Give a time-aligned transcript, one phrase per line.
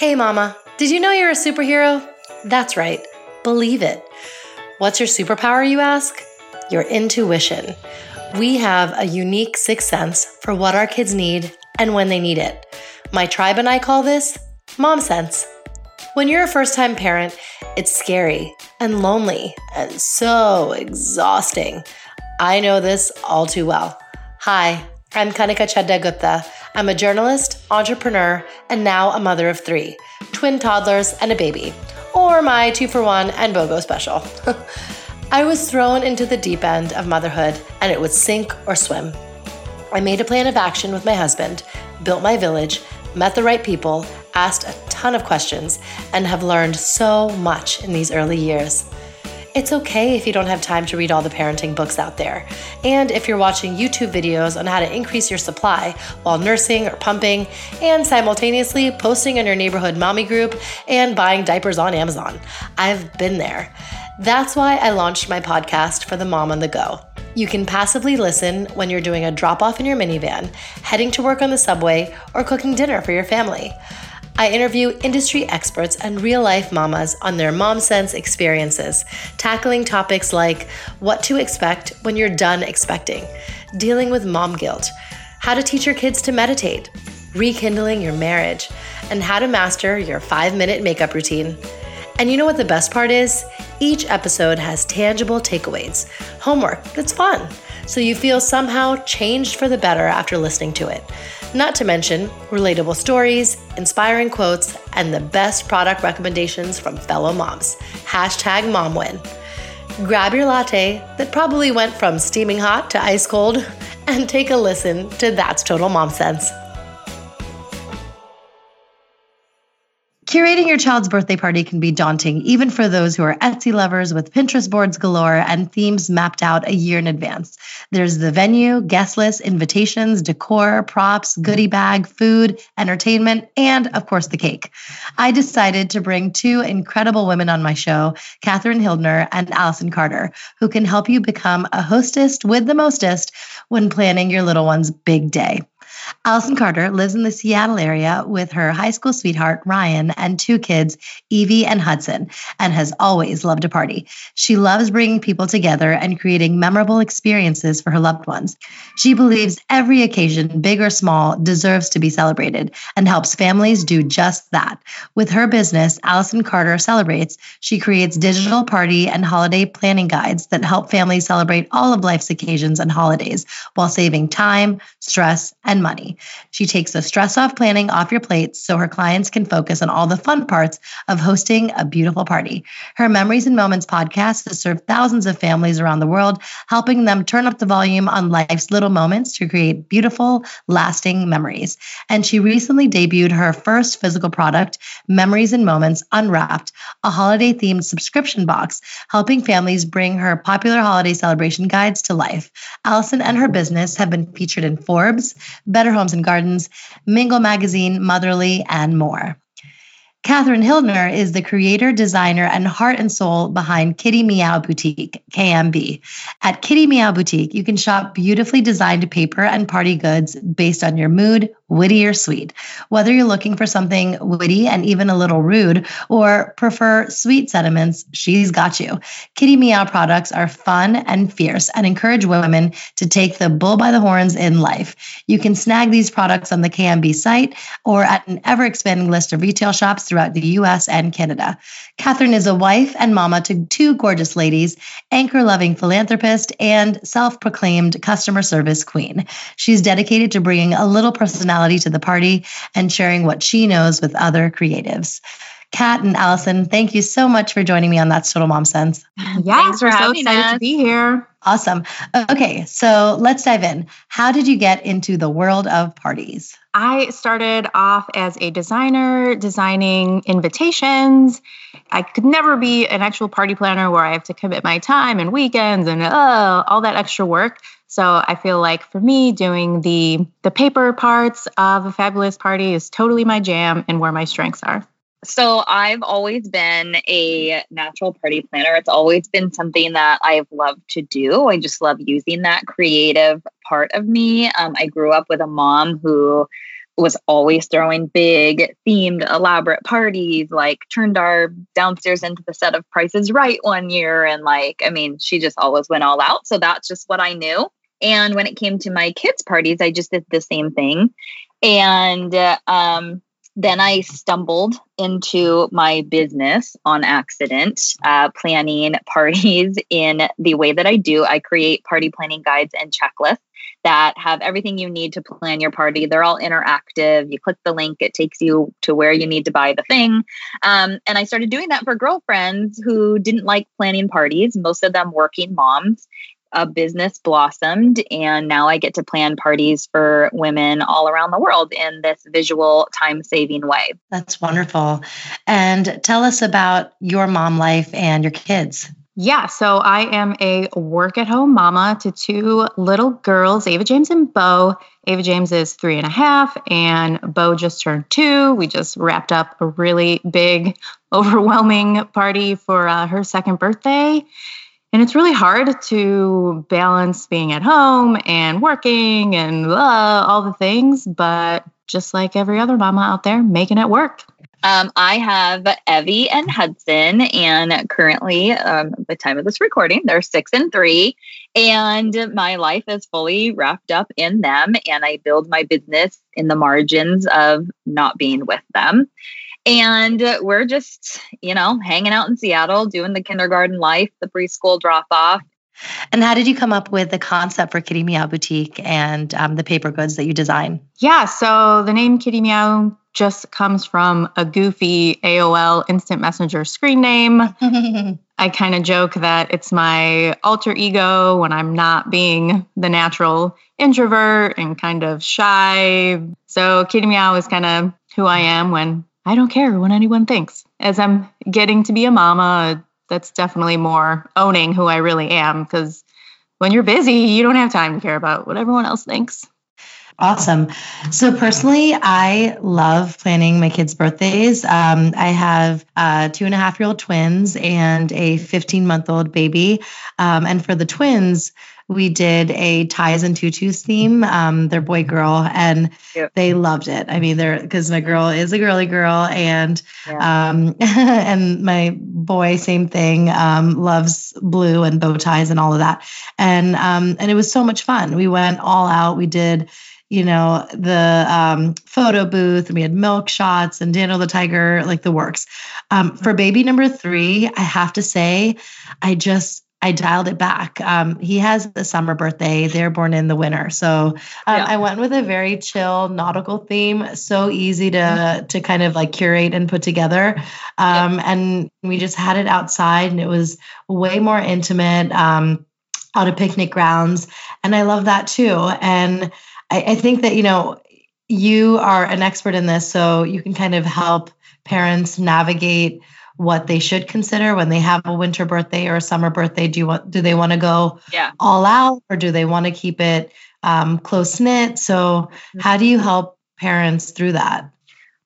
[0.00, 2.02] Hey, Mama, did you know you're a superhero?
[2.46, 3.06] That's right,
[3.44, 4.02] believe it.
[4.78, 6.22] What's your superpower, you ask?
[6.70, 7.74] Your intuition.
[8.38, 12.38] We have a unique sixth sense for what our kids need and when they need
[12.38, 12.64] it.
[13.12, 14.38] My tribe and I call this
[14.78, 15.46] mom sense.
[16.14, 17.38] When you're a first time parent,
[17.76, 21.82] it's scary and lonely and so exhausting.
[22.40, 24.00] I know this all too well.
[24.40, 24.82] Hi,
[25.12, 26.46] I'm Kanika Chadda-Gupta.
[26.76, 29.98] I'm a journalist, entrepreneur, and now a mother of three
[30.30, 31.74] twin toddlers and a baby,
[32.14, 34.22] or my two for one and BOGO special.
[35.32, 39.12] I was thrown into the deep end of motherhood, and it was sink or swim.
[39.92, 41.64] I made a plan of action with my husband,
[42.04, 42.80] built my village,
[43.16, 45.80] met the right people, asked a ton of questions,
[46.12, 48.88] and have learned so much in these early years.
[49.52, 52.46] It's okay if you don't have time to read all the parenting books out there.
[52.84, 56.94] And if you're watching YouTube videos on how to increase your supply while nursing or
[56.96, 57.48] pumping,
[57.82, 62.38] and simultaneously posting in your neighborhood mommy group and buying diapers on Amazon.
[62.78, 63.74] I've been there.
[64.20, 67.00] That's why I launched my podcast for the mom on the go.
[67.34, 71.22] You can passively listen when you're doing a drop off in your minivan, heading to
[71.22, 73.72] work on the subway, or cooking dinner for your family.
[74.36, 79.04] I interview industry experts and real life mamas on their mom sense experiences,
[79.36, 80.68] tackling topics like
[81.00, 83.24] what to expect when you're done expecting,
[83.76, 84.88] dealing with mom guilt,
[85.40, 86.90] how to teach your kids to meditate,
[87.34, 88.68] rekindling your marriage,
[89.10, 91.56] and how to master your five minute makeup routine.
[92.18, 93.44] And you know what the best part is?
[93.78, 97.48] Each episode has tangible takeaways, homework that's fun,
[97.90, 101.02] so you feel somehow changed for the better after listening to it.
[101.54, 107.74] Not to mention relatable stories, inspiring quotes, and the best product recommendations from fellow moms.
[108.06, 109.18] Hashtag MomWin.
[110.06, 113.66] Grab your latte that probably went from steaming hot to ice cold
[114.06, 116.48] and take a listen to That's Total Mom Sense.
[120.30, 124.14] Curating your child's birthday party can be daunting, even for those who are Etsy lovers
[124.14, 127.58] with Pinterest boards galore and themes mapped out a year in advance.
[127.90, 134.28] There's the venue, guest list, invitations, decor, props, goodie bag, food, entertainment, and of course,
[134.28, 134.70] the cake.
[135.18, 140.30] I decided to bring two incredible women on my show, Katherine Hildner and Allison Carter,
[140.60, 143.32] who can help you become a hostess with the mostest
[143.66, 145.62] when planning your little one's big day.
[146.24, 150.58] Allison Carter lives in the Seattle area with her high school sweetheart, Ryan, and two
[150.58, 150.96] kids,
[151.30, 154.06] Evie and Hudson, and has always loved a party.
[154.34, 158.56] She loves bringing people together and creating memorable experiences for her loved ones.
[158.96, 164.02] She believes every occasion, big or small, deserves to be celebrated and helps families do
[164.02, 164.82] just that.
[165.14, 170.64] With her business, Allison Carter Celebrates, she creates digital party and holiday planning guides that
[170.64, 175.89] help families celebrate all of life's occasions and holidays while saving time, stress, and money
[175.90, 176.16] money.
[176.52, 179.90] She takes the stress off planning off your plates so her clients can focus on
[179.90, 180.78] all the fun parts
[181.08, 182.64] of hosting a beautiful party.
[182.94, 187.24] Her Memories and Moments podcast has served thousands of families around the world, helping them
[187.24, 191.76] turn up the volume on life's little moments to create beautiful, lasting memories.
[192.08, 194.78] And she recently debuted her first physical product,
[195.08, 196.70] Memories and Moments Unwrapped,
[197.02, 202.52] a holiday themed subscription box, helping families bring her popular holiday celebration guides to life.
[202.84, 205.34] Allison and her business have been featured in Forbes,
[205.80, 206.68] Better Homes and Gardens,
[207.06, 209.38] Mingle Magazine, Motherly, and more.
[210.22, 216.02] Katherine Hildner is the creator, designer, and heart and soul behind Kitty Meow Boutique, KMB.
[216.42, 220.98] At Kitty Meow Boutique, you can shop beautifully designed paper and party goods based on
[220.98, 222.52] your mood, witty or sweet.
[222.90, 228.04] Whether you're looking for something witty and even a little rude, or prefer sweet sentiments,
[228.12, 229.00] she's got you.
[229.34, 233.90] Kitty Meow products are fun and fierce and encourage women to take the bull by
[233.90, 235.09] the horns in life.
[235.30, 237.54] You can snag these products on the KMB site
[237.84, 241.56] or at an ever expanding list of retail shops throughout the US and Canada.
[241.96, 244.76] Katherine is a wife and mama to two gorgeous ladies,
[245.12, 249.24] anchor loving philanthropist, and self proclaimed customer service queen.
[249.54, 254.00] She's dedicated to bringing a little personality to the party and sharing what she knows
[254.00, 255.20] with other creatives.
[255.72, 259.04] Kat and Allison, thank you so much for joining me on That's Total Mom Sense.
[259.42, 260.52] Yeah, Thanks we're so excited us.
[260.54, 261.26] to be here.
[261.42, 261.84] Awesome.
[262.30, 263.86] Okay, so let's dive in.
[264.08, 266.58] How did you get into the world of parties?
[266.74, 271.40] I started off as a designer, designing invitations.
[271.90, 275.18] I could never be an actual party planner where I have to commit my time
[275.18, 277.58] and weekends and uh, all that extra work.
[277.86, 282.74] So I feel like for me, doing the the paper parts of a fabulous party
[282.74, 284.86] is totally my jam and where my strengths are.
[285.24, 288.74] So I've always been a natural party planner.
[288.76, 291.48] It's always been something that I've loved to do.
[291.48, 294.50] I just love using that creative part of me.
[294.52, 296.46] Um, I grew up with a mom who
[296.96, 302.88] was always throwing big themed elaborate parties like turned our downstairs into the set of
[302.90, 306.46] Price Is Right one year and like i mean she just always went all out
[306.46, 307.66] so that's just what i knew
[308.02, 311.14] and when it came to my kids parties i just did the same thing
[311.62, 313.22] and uh, um,
[313.56, 320.86] then I stumbled into my business on accident, uh, planning parties in the way that
[320.86, 321.24] I do.
[321.24, 323.38] I create party planning guides and checklists
[323.82, 326.06] that have everything you need to plan your party.
[326.06, 327.32] They're all interactive.
[327.32, 330.22] You click the link, it takes you to where you need to buy the thing.
[330.62, 334.92] Um, and I started doing that for girlfriends who didn't like planning parties, most of
[334.92, 336.06] them working moms
[336.52, 341.38] a business blossomed and now I get to plan parties for women all around the
[341.38, 343.92] world in this visual time saving way.
[344.10, 345.02] That's wonderful.
[345.46, 348.90] And tell us about your mom life and your kids.
[349.16, 354.08] Yeah, so I am a work at home mama to two little girls, Ava James
[354.08, 354.76] and Bo.
[355.06, 358.54] Ava James is three and a half, and Bo just turned two.
[358.54, 360.78] We just wrapped up a really big,
[361.12, 364.24] overwhelming party for uh, her second birthday.
[364.92, 370.52] And it's really hard to balance being at home and working and uh, all the
[370.54, 374.24] things, but just like every other mama out there, making it work.
[374.62, 380.20] Um, I have Evie and Hudson, and currently, um, the time of this recording, they're
[380.20, 381.16] six and three,
[381.54, 384.74] and my life is fully wrapped up in them.
[384.86, 389.08] And I build my business in the margins of not being with them.
[389.66, 394.80] And we're just, you know, hanging out in Seattle, doing the kindergarten life, the preschool
[394.80, 395.42] drop off.
[396.12, 399.56] And how did you come up with the concept for Kitty Meow Boutique and um,
[399.56, 400.80] the paper goods that you design?
[400.98, 407.00] Yeah, so the name Kitty Meow just comes from a goofy AOL instant messenger screen
[407.00, 407.40] name.
[408.38, 413.56] I kind of joke that it's my alter ego when I'm not being the natural
[413.78, 416.20] introvert and kind of shy.
[416.46, 420.26] So Kitty Meow is kind of who I am when I don't care what anyone
[420.26, 420.64] thinks.
[420.78, 425.64] As I'm getting to be a mama, that's definitely more owning who I really am
[425.64, 426.04] because
[426.58, 429.46] when you're busy, you don't have time to care about what everyone else thinks.
[430.18, 430.68] Awesome.
[431.10, 434.66] So personally, I love planning my kids' birthdays.
[434.66, 439.08] Um, I have uh, two and a half year old twins and a 15 month
[439.08, 439.80] old baby.
[440.18, 441.52] Um, and for the twins,
[441.90, 444.22] we did a ties and tutus theme.
[444.22, 446.32] Um, they're boy girl, and yep.
[446.34, 447.06] they loved it.
[447.08, 450.50] I mean, they're because my girl is a girly girl, and yeah.
[450.50, 455.80] um, and my boy, same thing, um, loves blue and bow ties and all of
[455.80, 456.04] that.
[456.38, 458.14] And um, and it was so much fun.
[458.14, 459.16] We went all out.
[459.16, 459.68] We did
[460.10, 464.82] you know, the um, photo booth, and we had milk shots and Daniel the Tiger,
[464.84, 465.46] like the works.
[465.92, 468.56] Um, for baby number three, I have to say,
[469.00, 470.80] I just I dialed it back.
[470.80, 472.66] Um, he has a summer birthday.
[472.66, 474.14] They're born in the winter, so um,
[474.46, 474.66] yeah.
[474.68, 477.16] I went with a very chill nautical theme.
[477.16, 478.46] So easy to mm-hmm.
[478.46, 480.36] to kind of like curate and put together.
[480.76, 481.22] Um, yeah.
[481.24, 483.56] And we just had it outside, and it was
[483.88, 485.12] way more intimate.
[485.12, 485.66] Um,
[486.12, 487.28] out of picnic grounds,
[487.62, 488.68] and I love that too.
[488.80, 489.30] And
[489.70, 490.80] I, I think that you know
[491.28, 494.30] you are an expert in this, so you can kind of help
[494.64, 496.02] parents navigate
[496.36, 499.68] what they should consider when they have a winter birthday or a summer birthday.
[499.68, 501.32] Do you want do they want to go yeah.
[501.38, 503.32] all out or do they want to keep it
[503.62, 504.78] um, close knit?
[504.78, 507.70] So how do you help parents through that?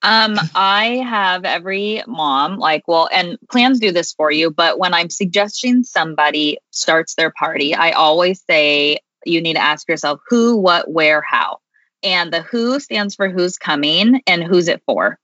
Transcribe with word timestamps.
Um, 0.05 0.37
I 0.53 0.97
have 0.97 1.45
every 1.45 2.03
mom 2.05 2.57
like, 2.59 2.83
well, 2.87 3.09
and 3.11 3.39
plans 3.49 3.79
do 3.79 3.91
this 3.91 4.13
for 4.13 4.29
you, 4.29 4.51
but 4.51 4.77
when 4.77 4.93
I'm 4.93 5.09
suggesting 5.09 5.83
somebody 5.83 6.59
starts 6.69 7.15
their 7.15 7.31
party, 7.31 7.73
I 7.73 7.91
always 7.91 8.43
say 8.47 8.99
you 9.25 9.41
need 9.41 9.55
to 9.55 9.63
ask 9.63 9.89
yourself 9.89 10.19
who, 10.27 10.57
what, 10.57 10.91
where, 10.91 11.23
how. 11.23 11.57
And 12.03 12.31
the 12.31 12.41
who 12.41 12.79
stands 12.79 13.15
for 13.15 13.29
who's 13.29 13.57
coming 13.57 14.21
and 14.27 14.43
who's 14.43 14.67
it 14.67 14.83
for. 14.85 15.17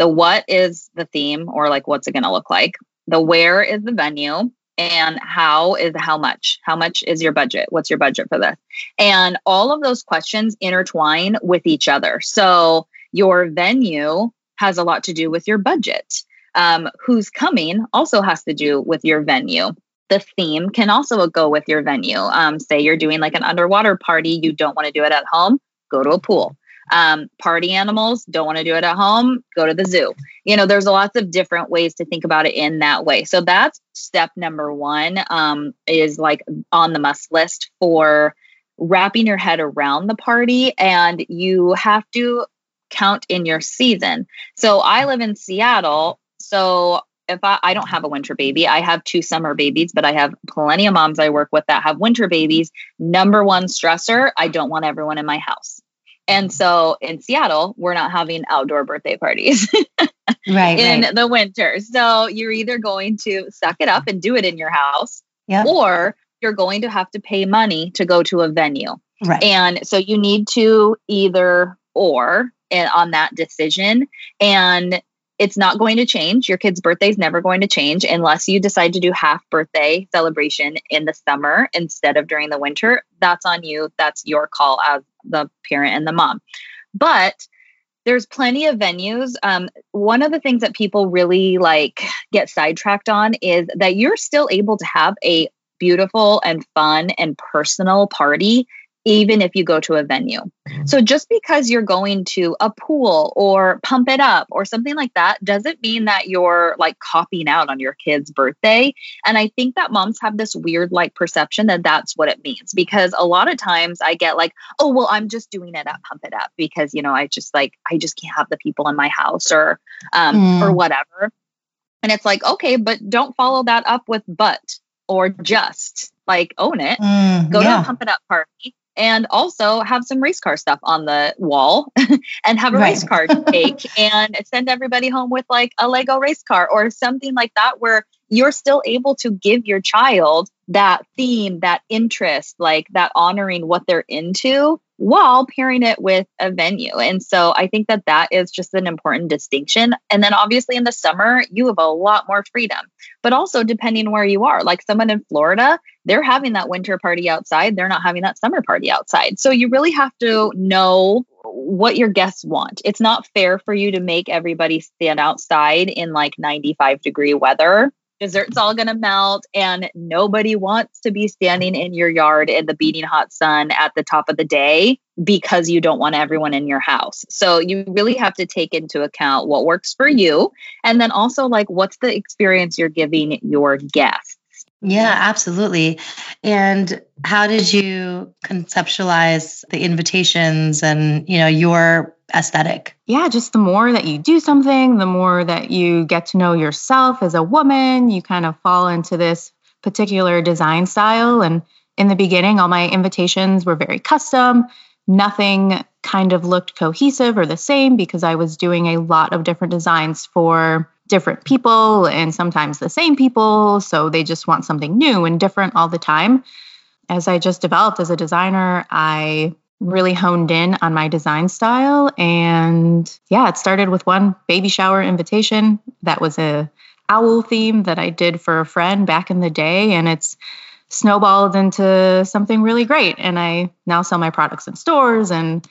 The 0.00 0.08
what 0.08 0.46
is 0.48 0.88
the 0.94 1.04
theme 1.04 1.50
or 1.52 1.68
like 1.68 1.86
what's 1.86 2.08
it 2.08 2.12
going 2.12 2.22
to 2.22 2.32
look 2.32 2.48
like? 2.48 2.76
The 3.06 3.20
where 3.20 3.62
is 3.62 3.82
the 3.82 3.92
venue 3.92 4.50
and 4.78 5.18
how 5.20 5.74
is 5.74 5.92
how 5.94 6.16
much? 6.16 6.58
How 6.62 6.74
much 6.74 7.04
is 7.06 7.20
your 7.20 7.32
budget? 7.32 7.66
What's 7.68 7.90
your 7.90 7.98
budget 7.98 8.28
for 8.30 8.38
this? 8.38 8.56
And 8.98 9.38
all 9.44 9.72
of 9.72 9.82
those 9.82 10.02
questions 10.02 10.56
intertwine 10.58 11.36
with 11.42 11.66
each 11.66 11.86
other. 11.86 12.18
So 12.22 12.86
your 13.12 13.50
venue 13.50 14.30
has 14.56 14.78
a 14.78 14.84
lot 14.84 15.04
to 15.04 15.12
do 15.12 15.30
with 15.30 15.46
your 15.46 15.58
budget. 15.58 16.22
Um, 16.54 16.88
who's 17.04 17.28
coming 17.28 17.84
also 17.92 18.22
has 18.22 18.42
to 18.44 18.54
do 18.54 18.80
with 18.80 19.04
your 19.04 19.20
venue. 19.20 19.72
The 20.08 20.20
theme 20.20 20.70
can 20.70 20.88
also 20.88 21.26
go 21.26 21.50
with 21.50 21.64
your 21.68 21.82
venue. 21.82 22.16
Um, 22.16 22.58
say 22.58 22.80
you're 22.80 22.96
doing 22.96 23.20
like 23.20 23.34
an 23.34 23.44
underwater 23.44 23.98
party, 23.98 24.40
you 24.42 24.54
don't 24.54 24.74
want 24.74 24.86
to 24.86 24.92
do 24.92 25.04
it 25.04 25.12
at 25.12 25.26
home, 25.30 25.60
go 25.90 26.02
to 26.02 26.12
a 26.12 26.18
pool. 26.18 26.56
Um, 26.90 27.28
party 27.40 27.72
animals 27.72 28.24
don't 28.24 28.46
want 28.46 28.58
to 28.58 28.64
do 28.64 28.74
it 28.74 28.84
at 28.84 28.96
home, 28.96 29.44
go 29.54 29.66
to 29.66 29.74
the 29.74 29.84
zoo. 29.84 30.14
You 30.44 30.56
know, 30.56 30.66
there's 30.66 30.86
a 30.86 30.92
lots 30.92 31.16
of 31.16 31.30
different 31.30 31.70
ways 31.70 31.94
to 31.94 32.04
think 32.04 32.24
about 32.24 32.46
it 32.46 32.54
in 32.54 32.80
that 32.80 33.04
way. 33.04 33.24
So 33.24 33.40
that's 33.40 33.80
step 33.92 34.30
number 34.36 34.72
one 34.72 35.18
um, 35.30 35.72
is 35.86 36.18
like 36.18 36.42
on 36.72 36.92
the 36.92 36.98
must 36.98 37.30
list 37.32 37.70
for 37.78 38.34
wrapping 38.78 39.26
your 39.26 39.36
head 39.36 39.60
around 39.60 40.06
the 40.06 40.16
party. 40.16 40.76
And 40.78 41.24
you 41.28 41.74
have 41.74 42.04
to 42.12 42.46
count 42.90 43.24
in 43.28 43.46
your 43.46 43.60
season. 43.60 44.26
So 44.56 44.80
I 44.80 45.04
live 45.04 45.20
in 45.20 45.36
Seattle. 45.36 46.18
So 46.38 47.00
if 47.28 47.38
I, 47.42 47.58
I, 47.62 47.74
don't 47.74 47.88
have 47.88 48.04
a 48.04 48.08
winter 48.08 48.34
baby, 48.34 48.66
I 48.66 48.80
have 48.80 49.04
two 49.04 49.22
summer 49.22 49.54
babies, 49.54 49.92
but 49.92 50.04
I 50.04 50.12
have 50.12 50.34
plenty 50.48 50.86
of 50.86 50.94
moms 50.94 51.18
I 51.18 51.28
work 51.28 51.48
with 51.52 51.64
that 51.68 51.84
have 51.84 51.98
winter 51.98 52.28
babies. 52.28 52.72
Number 52.98 53.44
one 53.44 53.64
stressor, 53.64 54.32
I 54.36 54.48
don't 54.48 54.70
want 54.70 54.84
everyone 54.84 55.18
in 55.18 55.26
my 55.26 55.38
house. 55.38 55.80
And 56.30 56.52
so 56.52 56.96
in 57.00 57.20
Seattle, 57.20 57.74
we're 57.76 57.94
not 57.94 58.12
having 58.12 58.44
outdoor 58.48 58.84
birthday 58.84 59.16
parties 59.16 59.68
right, 60.48 60.78
in 60.78 61.02
right. 61.02 61.14
the 61.14 61.26
winter. 61.26 61.80
So 61.80 62.28
you're 62.28 62.52
either 62.52 62.78
going 62.78 63.18
to 63.24 63.46
suck 63.50 63.76
it 63.80 63.88
up 63.88 64.04
and 64.06 64.22
do 64.22 64.36
it 64.36 64.44
in 64.44 64.56
your 64.56 64.70
house, 64.70 65.22
yep. 65.48 65.66
or 65.66 66.16
you're 66.40 66.52
going 66.52 66.82
to 66.82 66.90
have 66.90 67.10
to 67.10 67.20
pay 67.20 67.44
money 67.46 67.90
to 67.92 68.04
go 68.04 68.22
to 68.22 68.40
a 68.40 68.48
venue. 68.48 68.96
Right. 69.24 69.42
And 69.42 69.86
so 69.86 69.96
you 69.96 70.16
need 70.16 70.46
to 70.52 70.96
either 71.08 71.76
or 71.94 72.52
on 72.72 73.10
that 73.10 73.34
decision. 73.34 74.06
And 74.40 75.02
it's 75.40 75.56
not 75.56 75.78
going 75.78 75.96
to 75.96 76.04
change. 76.04 76.50
Your 76.50 76.58
kid's 76.58 76.82
birthday 76.82 77.08
is 77.08 77.16
never 77.16 77.40
going 77.40 77.62
to 77.62 77.66
change 77.66 78.04
unless 78.04 78.46
you 78.46 78.60
decide 78.60 78.92
to 78.92 79.00
do 79.00 79.10
half 79.10 79.42
birthday 79.48 80.06
celebration 80.12 80.76
in 80.90 81.06
the 81.06 81.14
summer 81.14 81.70
instead 81.72 82.18
of 82.18 82.28
during 82.28 82.50
the 82.50 82.58
winter. 82.58 83.02
That's 83.20 83.46
on 83.46 83.62
you. 83.62 83.90
That's 83.96 84.26
your 84.26 84.46
call 84.46 84.82
as 84.82 85.02
the 85.24 85.48
parent 85.66 85.94
and 85.94 86.06
the 86.06 86.12
mom. 86.12 86.42
But 86.92 87.46
there's 88.04 88.26
plenty 88.26 88.66
of 88.66 88.76
venues. 88.76 89.32
Um, 89.42 89.70
one 89.92 90.20
of 90.20 90.30
the 90.30 90.40
things 90.40 90.60
that 90.60 90.74
people 90.74 91.06
really 91.08 91.56
like 91.56 92.02
get 92.32 92.50
sidetracked 92.50 93.08
on 93.08 93.32
is 93.40 93.66
that 93.76 93.96
you're 93.96 94.18
still 94.18 94.46
able 94.50 94.76
to 94.76 94.84
have 94.84 95.14
a 95.24 95.48
beautiful 95.78 96.42
and 96.44 96.66
fun 96.74 97.08
and 97.10 97.38
personal 97.38 98.08
party 98.08 98.68
even 99.04 99.40
if 99.40 99.52
you 99.54 99.64
go 99.64 99.80
to 99.80 99.94
a 99.94 100.02
venue. 100.02 100.40
Mm-hmm. 100.40 100.86
So 100.86 101.00
just 101.00 101.28
because 101.28 101.70
you're 101.70 101.82
going 101.82 102.24
to 102.26 102.56
a 102.60 102.70
pool 102.70 103.32
or 103.34 103.80
pump 103.82 104.08
it 104.08 104.20
up 104.20 104.48
or 104.50 104.64
something 104.64 104.94
like 104.94 105.14
that 105.14 105.42
doesn't 105.42 105.82
mean 105.82 106.04
that 106.04 106.28
you're 106.28 106.76
like 106.78 106.98
copying 106.98 107.48
out 107.48 107.70
on 107.70 107.80
your 107.80 107.94
kid's 107.94 108.30
birthday. 108.30 108.92
And 109.24 109.38
I 109.38 109.48
think 109.48 109.76
that 109.76 109.90
moms 109.90 110.18
have 110.20 110.36
this 110.36 110.54
weird 110.54 110.92
like 110.92 111.14
perception 111.14 111.68
that 111.68 111.82
that's 111.82 112.14
what 112.16 112.28
it 112.28 112.44
means 112.44 112.72
because 112.74 113.14
a 113.16 113.26
lot 113.26 113.50
of 113.50 113.56
times 113.56 114.00
I 114.02 114.14
get 114.14 114.36
like, 114.36 114.52
"Oh, 114.78 114.92
well, 114.92 115.08
I'm 115.10 115.28
just 115.28 115.50
doing 115.50 115.74
it 115.74 115.86
at 115.86 116.02
pump 116.02 116.22
it 116.24 116.34
up 116.34 116.50
because, 116.56 116.92
you 116.92 117.02
know, 117.02 117.14
I 117.14 117.26
just 117.26 117.54
like 117.54 117.72
I 117.90 117.96
just 117.96 118.20
can't 118.20 118.36
have 118.36 118.48
the 118.50 118.58
people 118.58 118.88
in 118.88 118.96
my 118.96 119.08
house 119.08 119.50
or 119.50 119.80
um 120.12 120.36
mm. 120.36 120.62
or 120.62 120.72
whatever." 120.72 121.32
And 122.02 122.12
it's 122.12 122.24
like, 122.24 122.44
"Okay, 122.44 122.76
but 122.76 122.98
don't 123.08 123.34
follow 123.34 123.62
that 123.64 123.86
up 123.86 124.08
with 124.08 124.22
but 124.28 124.60
or 125.08 125.30
just 125.30 126.12
like 126.26 126.54
own 126.58 126.80
it. 126.80 126.98
Mm, 127.00 127.50
go 127.50 127.60
yeah. 127.60 127.76
to 127.76 127.80
a 127.80 127.84
pump 127.84 128.02
it 128.02 128.08
up 128.08 128.20
party 128.28 128.74
and 129.00 129.26
also 129.30 129.80
have 129.80 130.04
some 130.04 130.20
race 130.20 130.40
car 130.40 130.58
stuff 130.58 130.78
on 130.82 131.06
the 131.06 131.34
wall 131.38 131.90
and 132.44 132.60
have 132.60 132.74
a 132.74 132.76
right. 132.76 132.90
race 132.90 133.02
car 133.02 133.26
cake 133.26 133.86
and 133.98 134.36
send 134.44 134.68
everybody 134.68 135.08
home 135.08 135.30
with 135.30 135.46
like 135.48 135.72
a 135.78 135.88
Lego 135.88 136.18
race 136.18 136.42
car 136.42 136.68
or 136.70 136.90
something 136.90 137.34
like 137.34 137.52
that 137.54 137.80
where 137.80 138.06
you're 138.28 138.52
still 138.52 138.82
able 138.84 139.14
to 139.16 139.30
give 139.30 139.64
your 139.64 139.80
child 139.80 140.50
that 140.68 141.04
theme, 141.16 141.60
that 141.60 141.80
interest, 141.88 142.54
like 142.58 142.86
that 142.90 143.10
honoring 143.14 143.66
what 143.66 143.86
they're 143.86 144.04
into 144.06 144.78
while 145.00 145.46
pairing 145.46 145.82
it 145.82 145.98
with 145.98 146.26
a 146.38 146.50
venue. 146.50 146.94
And 146.98 147.22
so 147.22 147.54
I 147.56 147.68
think 147.68 147.88
that 147.88 148.04
that 148.04 148.28
is 148.32 148.50
just 148.50 148.74
an 148.74 148.86
important 148.86 149.30
distinction. 149.30 149.94
And 150.10 150.22
then 150.22 150.34
obviously 150.34 150.76
in 150.76 150.84
the 150.84 150.92
summer, 150.92 151.42
you 151.50 151.68
have 151.68 151.78
a 151.78 151.88
lot 151.88 152.26
more 152.28 152.44
freedom, 152.52 152.80
but 153.22 153.32
also 153.32 153.64
depending 153.64 154.10
where 154.10 154.26
you 154.26 154.44
are, 154.44 154.62
like 154.62 154.82
someone 154.82 155.08
in 155.08 155.24
Florida, 155.30 155.80
they're 156.04 156.22
having 156.22 156.52
that 156.52 156.68
winter 156.68 156.98
party 156.98 157.30
outside, 157.30 157.76
they're 157.76 157.88
not 157.88 158.02
having 158.02 158.24
that 158.24 158.38
summer 158.38 158.60
party 158.60 158.90
outside. 158.90 159.40
So 159.40 159.50
you 159.50 159.70
really 159.70 159.92
have 159.92 160.12
to 160.18 160.52
know 160.54 161.24
what 161.44 161.96
your 161.96 162.08
guests 162.08 162.44
want. 162.44 162.82
It's 162.84 163.00
not 163.00 163.26
fair 163.32 163.58
for 163.58 163.72
you 163.72 163.92
to 163.92 164.00
make 164.00 164.28
everybody 164.28 164.80
stand 164.80 165.18
outside 165.18 165.88
in 165.88 166.12
like 166.12 166.34
95 166.38 167.00
degree 167.00 167.32
weather 167.32 167.90
dessert's 168.20 168.56
all 168.56 168.74
going 168.74 168.86
to 168.86 168.94
melt 168.94 169.46
and 169.54 169.90
nobody 169.94 170.54
wants 170.54 171.00
to 171.00 171.10
be 171.10 171.26
standing 171.26 171.74
in 171.74 171.94
your 171.94 172.08
yard 172.08 172.50
in 172.50 172.66
the 172.66 172.74
beating 172.74 173.02
hot 173.02 173.32
sun 173.32 173.70
at 173.70 173.92
the 173.96 174.02
top 174.02 174.28
of 174.28 174.36
the 174.36 174.44
day 174.44 174.98
because 175.22 175.68
you 175.68 175.80
don't 175.80 175.98
want 175.98 176.14
everyone 176.14 176.54
in 176.54 176.66
your 176.66 176.80
house. 176.80 177.24
So 177.28 177.58
you 177.58 177.84
really 177.88 178.14
have 178.14 178.34
to 178.34 178.46
take 178.46 178.74
into 178.74 179.02
account 179.02 179.48
what 179.48 179.64
works 179.64 179.94
for 179.94 180.08
you 180.08 180.52
and 180.84 181.00
then 181.00 181.10
also 181.10 181.46
like 181.46 181.68
what's 181.68 181.96
the 181.98 182.14
experience 182.14 182.78
you're 182.78 182.88
giving 182.88 183.38
your 183.42 183.76
guests. 183.78 184.36
Yeah, 184.82 185.14
absolutely. 185.14 185.98
And 186.42 187.02
how 187.22 187.46
did 187.46 187.70
you 187.70 188.34
conceptualize 188.44 189.62
the 189.68 189.80
invitations 189.80 190.82
and, 190.82 191.28
you 191.28 191.38
know, 191.38 191.48
your 191.48 192.16
aesthetic? 192.34 192.96
Yeah, 193.06 193.28
just 193.28 193.52
the 193.52 193.58
more 193.58 193.92
that 193.92 194.04
you 194.04 194.18
do 194.18 194.40
something, 194.40 194.98
the 194.98 195.06
more 195.06 195.44
that 195.44 195.70
you 195.70 196.04
get 196.04 196.26
to 196.26 196.38
know 196.38 196.52
yourself 196.52 197.22
as 197.22 197.34
a 197.34 197.42
woman, 197.42 198.10
you 198.10 198.22
kind 198.22 198.46
of 198.46 198.58
fall 198.60 198.88
into 198.88 199.16
this 199.16 199.52
particular 199.82 200.42
design 200.42 200.86
style. 200.86 201.42
And 201.42 201.62
in 201.96 202.08
the 202.08 202.16
beginning, 202.16 202.60
all 202.60 202.68
my 202.68 202.88
invitations 202.88 203.64
were 203.64 203.76
very 203.76 203.98
custom. 203.98 204.66
Nothing 205.06 205.84
kind 206.02 206.32
of 206.32 206.44
looked 206.44 206.76
cohesive 206.76 207.36
or 207.36 207.46
the 207.46 207.56
same 207.56 207.96
because 207.96 208.22
I 208.22 208.36
was 208.36 208.56
doing 208.56 208.86
a 208.86 209.00
lot 209.00 209.32
of 209.32 209.44
different 209.44 209.72
designs 209.72 210.26
for 210.26 210.90
different 211.08 211.44
people 211.44 212.06
and 212.06 212.34
sometimes 212.34 212.78
the 212.78 212.88
same 212.88 213.16
people. 213.16 213.80
So 213.80 214.08
they 214.08 214.22
just 214.22 214.46
want 214.46 214.64
something 214.64 214.96
new 214.96 215.24
and 215.24 215.38
different 215.38 215.74
all 215.76 215.88
the 215.88 215.98
time. 215.98 216.44
As 217.08 217.26
I 217.26 217.38
just 217.38 217.60
developed 217.60 217.98
as 217.98 218.10
a 218.10 218.16
designer, 218.16 218.86
I 218.88 219.54
really 219.80 220.12
honed 220.12 220.50
in 220.50 220.76
on 220.82 220.94
my 220.94 221.08
design 221.08 221.48
style. 221.48 222.10
And 222.18 223.10
yeah 223.28 223.48
it 223.48 223.56
started 223.56 223.88
with 223.88 224.06
one 224.06 224.36
baby 224.46 224.68
shower 224.68 225.02
invitation. 225.02 225.80
That 226.02 226.20
was 226.20 226.38
a 226.38 226.70
owl 227.08 227.42
theme 227.42 227.82
that 227.84 227.98
i 227.98 228.08
did 228.10 228.40
for 228.40 228.60
a 228.60 228.66
friend 228.66 229.06
back 229.06 229.30
in 229.30 229.40
the 229.40 229.50
day. 229.50 229.92
And 229.92 230.06
it's 230.08 230.36
snowballed 230.88 231.56
into 231.56 232.24
something 232.24 232.62
really 232.62 232.84
great. 232.84 233.16
And 233.18 233.38
i 233.38 233.70
now 233.86 234.02
sell 234.02 234.18
my 234.18 234.30
products 234.30 234.68
in 234.68 234.76
stores 234.76 235.30
and 235.30 235.66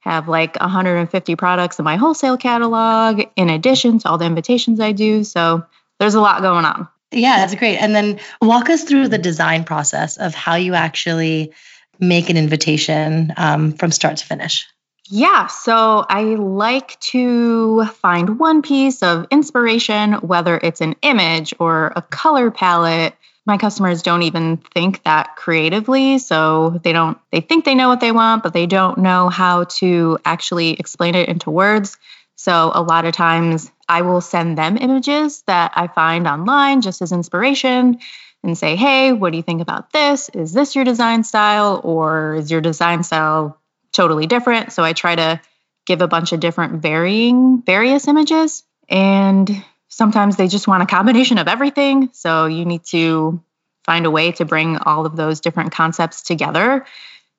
have 0.00 0.28
like 0.28 0.60
150 0.60 1.34
products 1.36 1.78
in 1.78 1.84
my 1.84 1.96
wholesale 1.96 2.36
catalog 2.36 3.22
in 3.36 3.48
addition 3.48 3.98
to 4.00 4.08
all 4.10 4.18
the 4.18 4.26
invitations 4.26 4.78
i 4.78 4.92
do. 4.92 5.24
So 5.24 5.64
there's 5.98 6.14
a 6.14 6.20
lot 6.20 6.42
going 6.42 6.66
on. 6.66 6.86
Yeah 7.10 7.38
that's 7.38 7.54
great. 7.54 7.78
And 7.78 7.94
then 7.94 8.20
walk 8.42 8.68
us 8.68 8.84
through 8.84 9.08
the 9.08 9.16
design 9.16 9.64
process 9.64 10.18
of 10.18 10.34
how 10.34 10.56
you 10.56 10.74
actually 10.74 11.54
make 12.00 12.30
an 12.30 12.36
invitation 12.36 13.32
um, 13.36 13.72
from 13.72 13.90
start 13.90 14.18
to 14.18 14.26
finish? 14.26 14.66
Yeah, 15.10 15.48
so 15.48 16.04
I 16.08 16.22
like 16.22 16.98
to 17.00 17.84
find 17.84 18.38
one 18.38 18.62
piece 18.62 19.02
of 19.02 19.26
inspiration, 19.30 20.14
whether 20.14 20.56
it's 20.56 20.80
an 20.80 20.96
image 21.02 21.52
or 21.58 21.92
a 21.94 22.00
color 22.00 22.50
palette. 22.50 23.14
My 23.44 23.58
customers 23.58 24.02
don't 24.02 24.22
even 24.22 24.56
think 24.56 25.02
that 25.02 25.36
creatively. 25.36 26.16
So 26.18 26.80
they 26.82 26.94
don't, 26.94 27.18
they 27.30 27.42
think 27.42 27.66
they 27.66 27.74
know 27.74 27.88
what 27.88 28.00
they 28.00 28.12
want, 28.12 28.42
but 28.42 28.54
they 28.54 28.64
don't 28.64 28.98
know 28.98 29.28
how 29.28 29.64
to 29.64 30.18
actually 30.24 30.70
explain 30.72 31.14
it 31.14 31.28
into 31.28 31.50
words. 31.50 31.98
So 32.36 32.72
a 32.74 32.82
lot 32.82 33.04
of 33.04 33.14
times 33.14 33.70
I 33.88 34.02
will 34.02 34.22
send 34.22 34.56
them 34.56 34.78
images 34.78 35.42
that 35.46 35.72
I 35.74 35.88
find 35.88 36.26
online 36.26 36.80
just 36.80 37.02
as 37.02 37.12
inspiration 37.12 37.98
and 38.44 38.56
say, 38.56 38.76
hey, 38.76 39.12
what 39.12 39.30
do 39.30 39.36
you 39.36 39.42
think 39.42 39.62
about 39.62 39.92
this? 39.92 40.28
Is 40.28 40.52
this 40.52 40.76
your 40.76 40.84
design 40.84 41.24
style 41.24 41.80
or 41.82 42.34
is 42.34 42.50
your 42.50 42.60
design 42.60 43.02
style 43.02 43.58
totally 43.92 44.26
different? 44.26 44.72
So 44.72 44.84
I 44.84 44.92
try 44.92 45.16
to 45.16 45.40
give 45.86 46.02
a 46.02 46.08
bunch 46.08 46.32
of 46.32 46.40
different 46.40 46.82
varying 46.82 47.62
various 47.62 48.06
images 48.06 48.62
and 48.88 49.64
sometimes 49.88 50.36
they 50.36 50.48
just 50.48 50.68
want 50.68 50.82
a 50.82 50.86
combination 50.86 51.38
of 51.38 51.48
everything. 51.48 52.10
So 52.12 52.46
you 52.46 52.64
need 52.64 52.84
to 52.86 53.42
find 53.84 54.06
a 54.06 54.10
way 54.10 54.32
to 54.32 54.44
bring 54.44 54.76
all 54.78 55.06
of 55.06 55.16
those 55.16 55.40
different 55.40 55.72
concepts 55.72 56.22
together. 56.22 56.84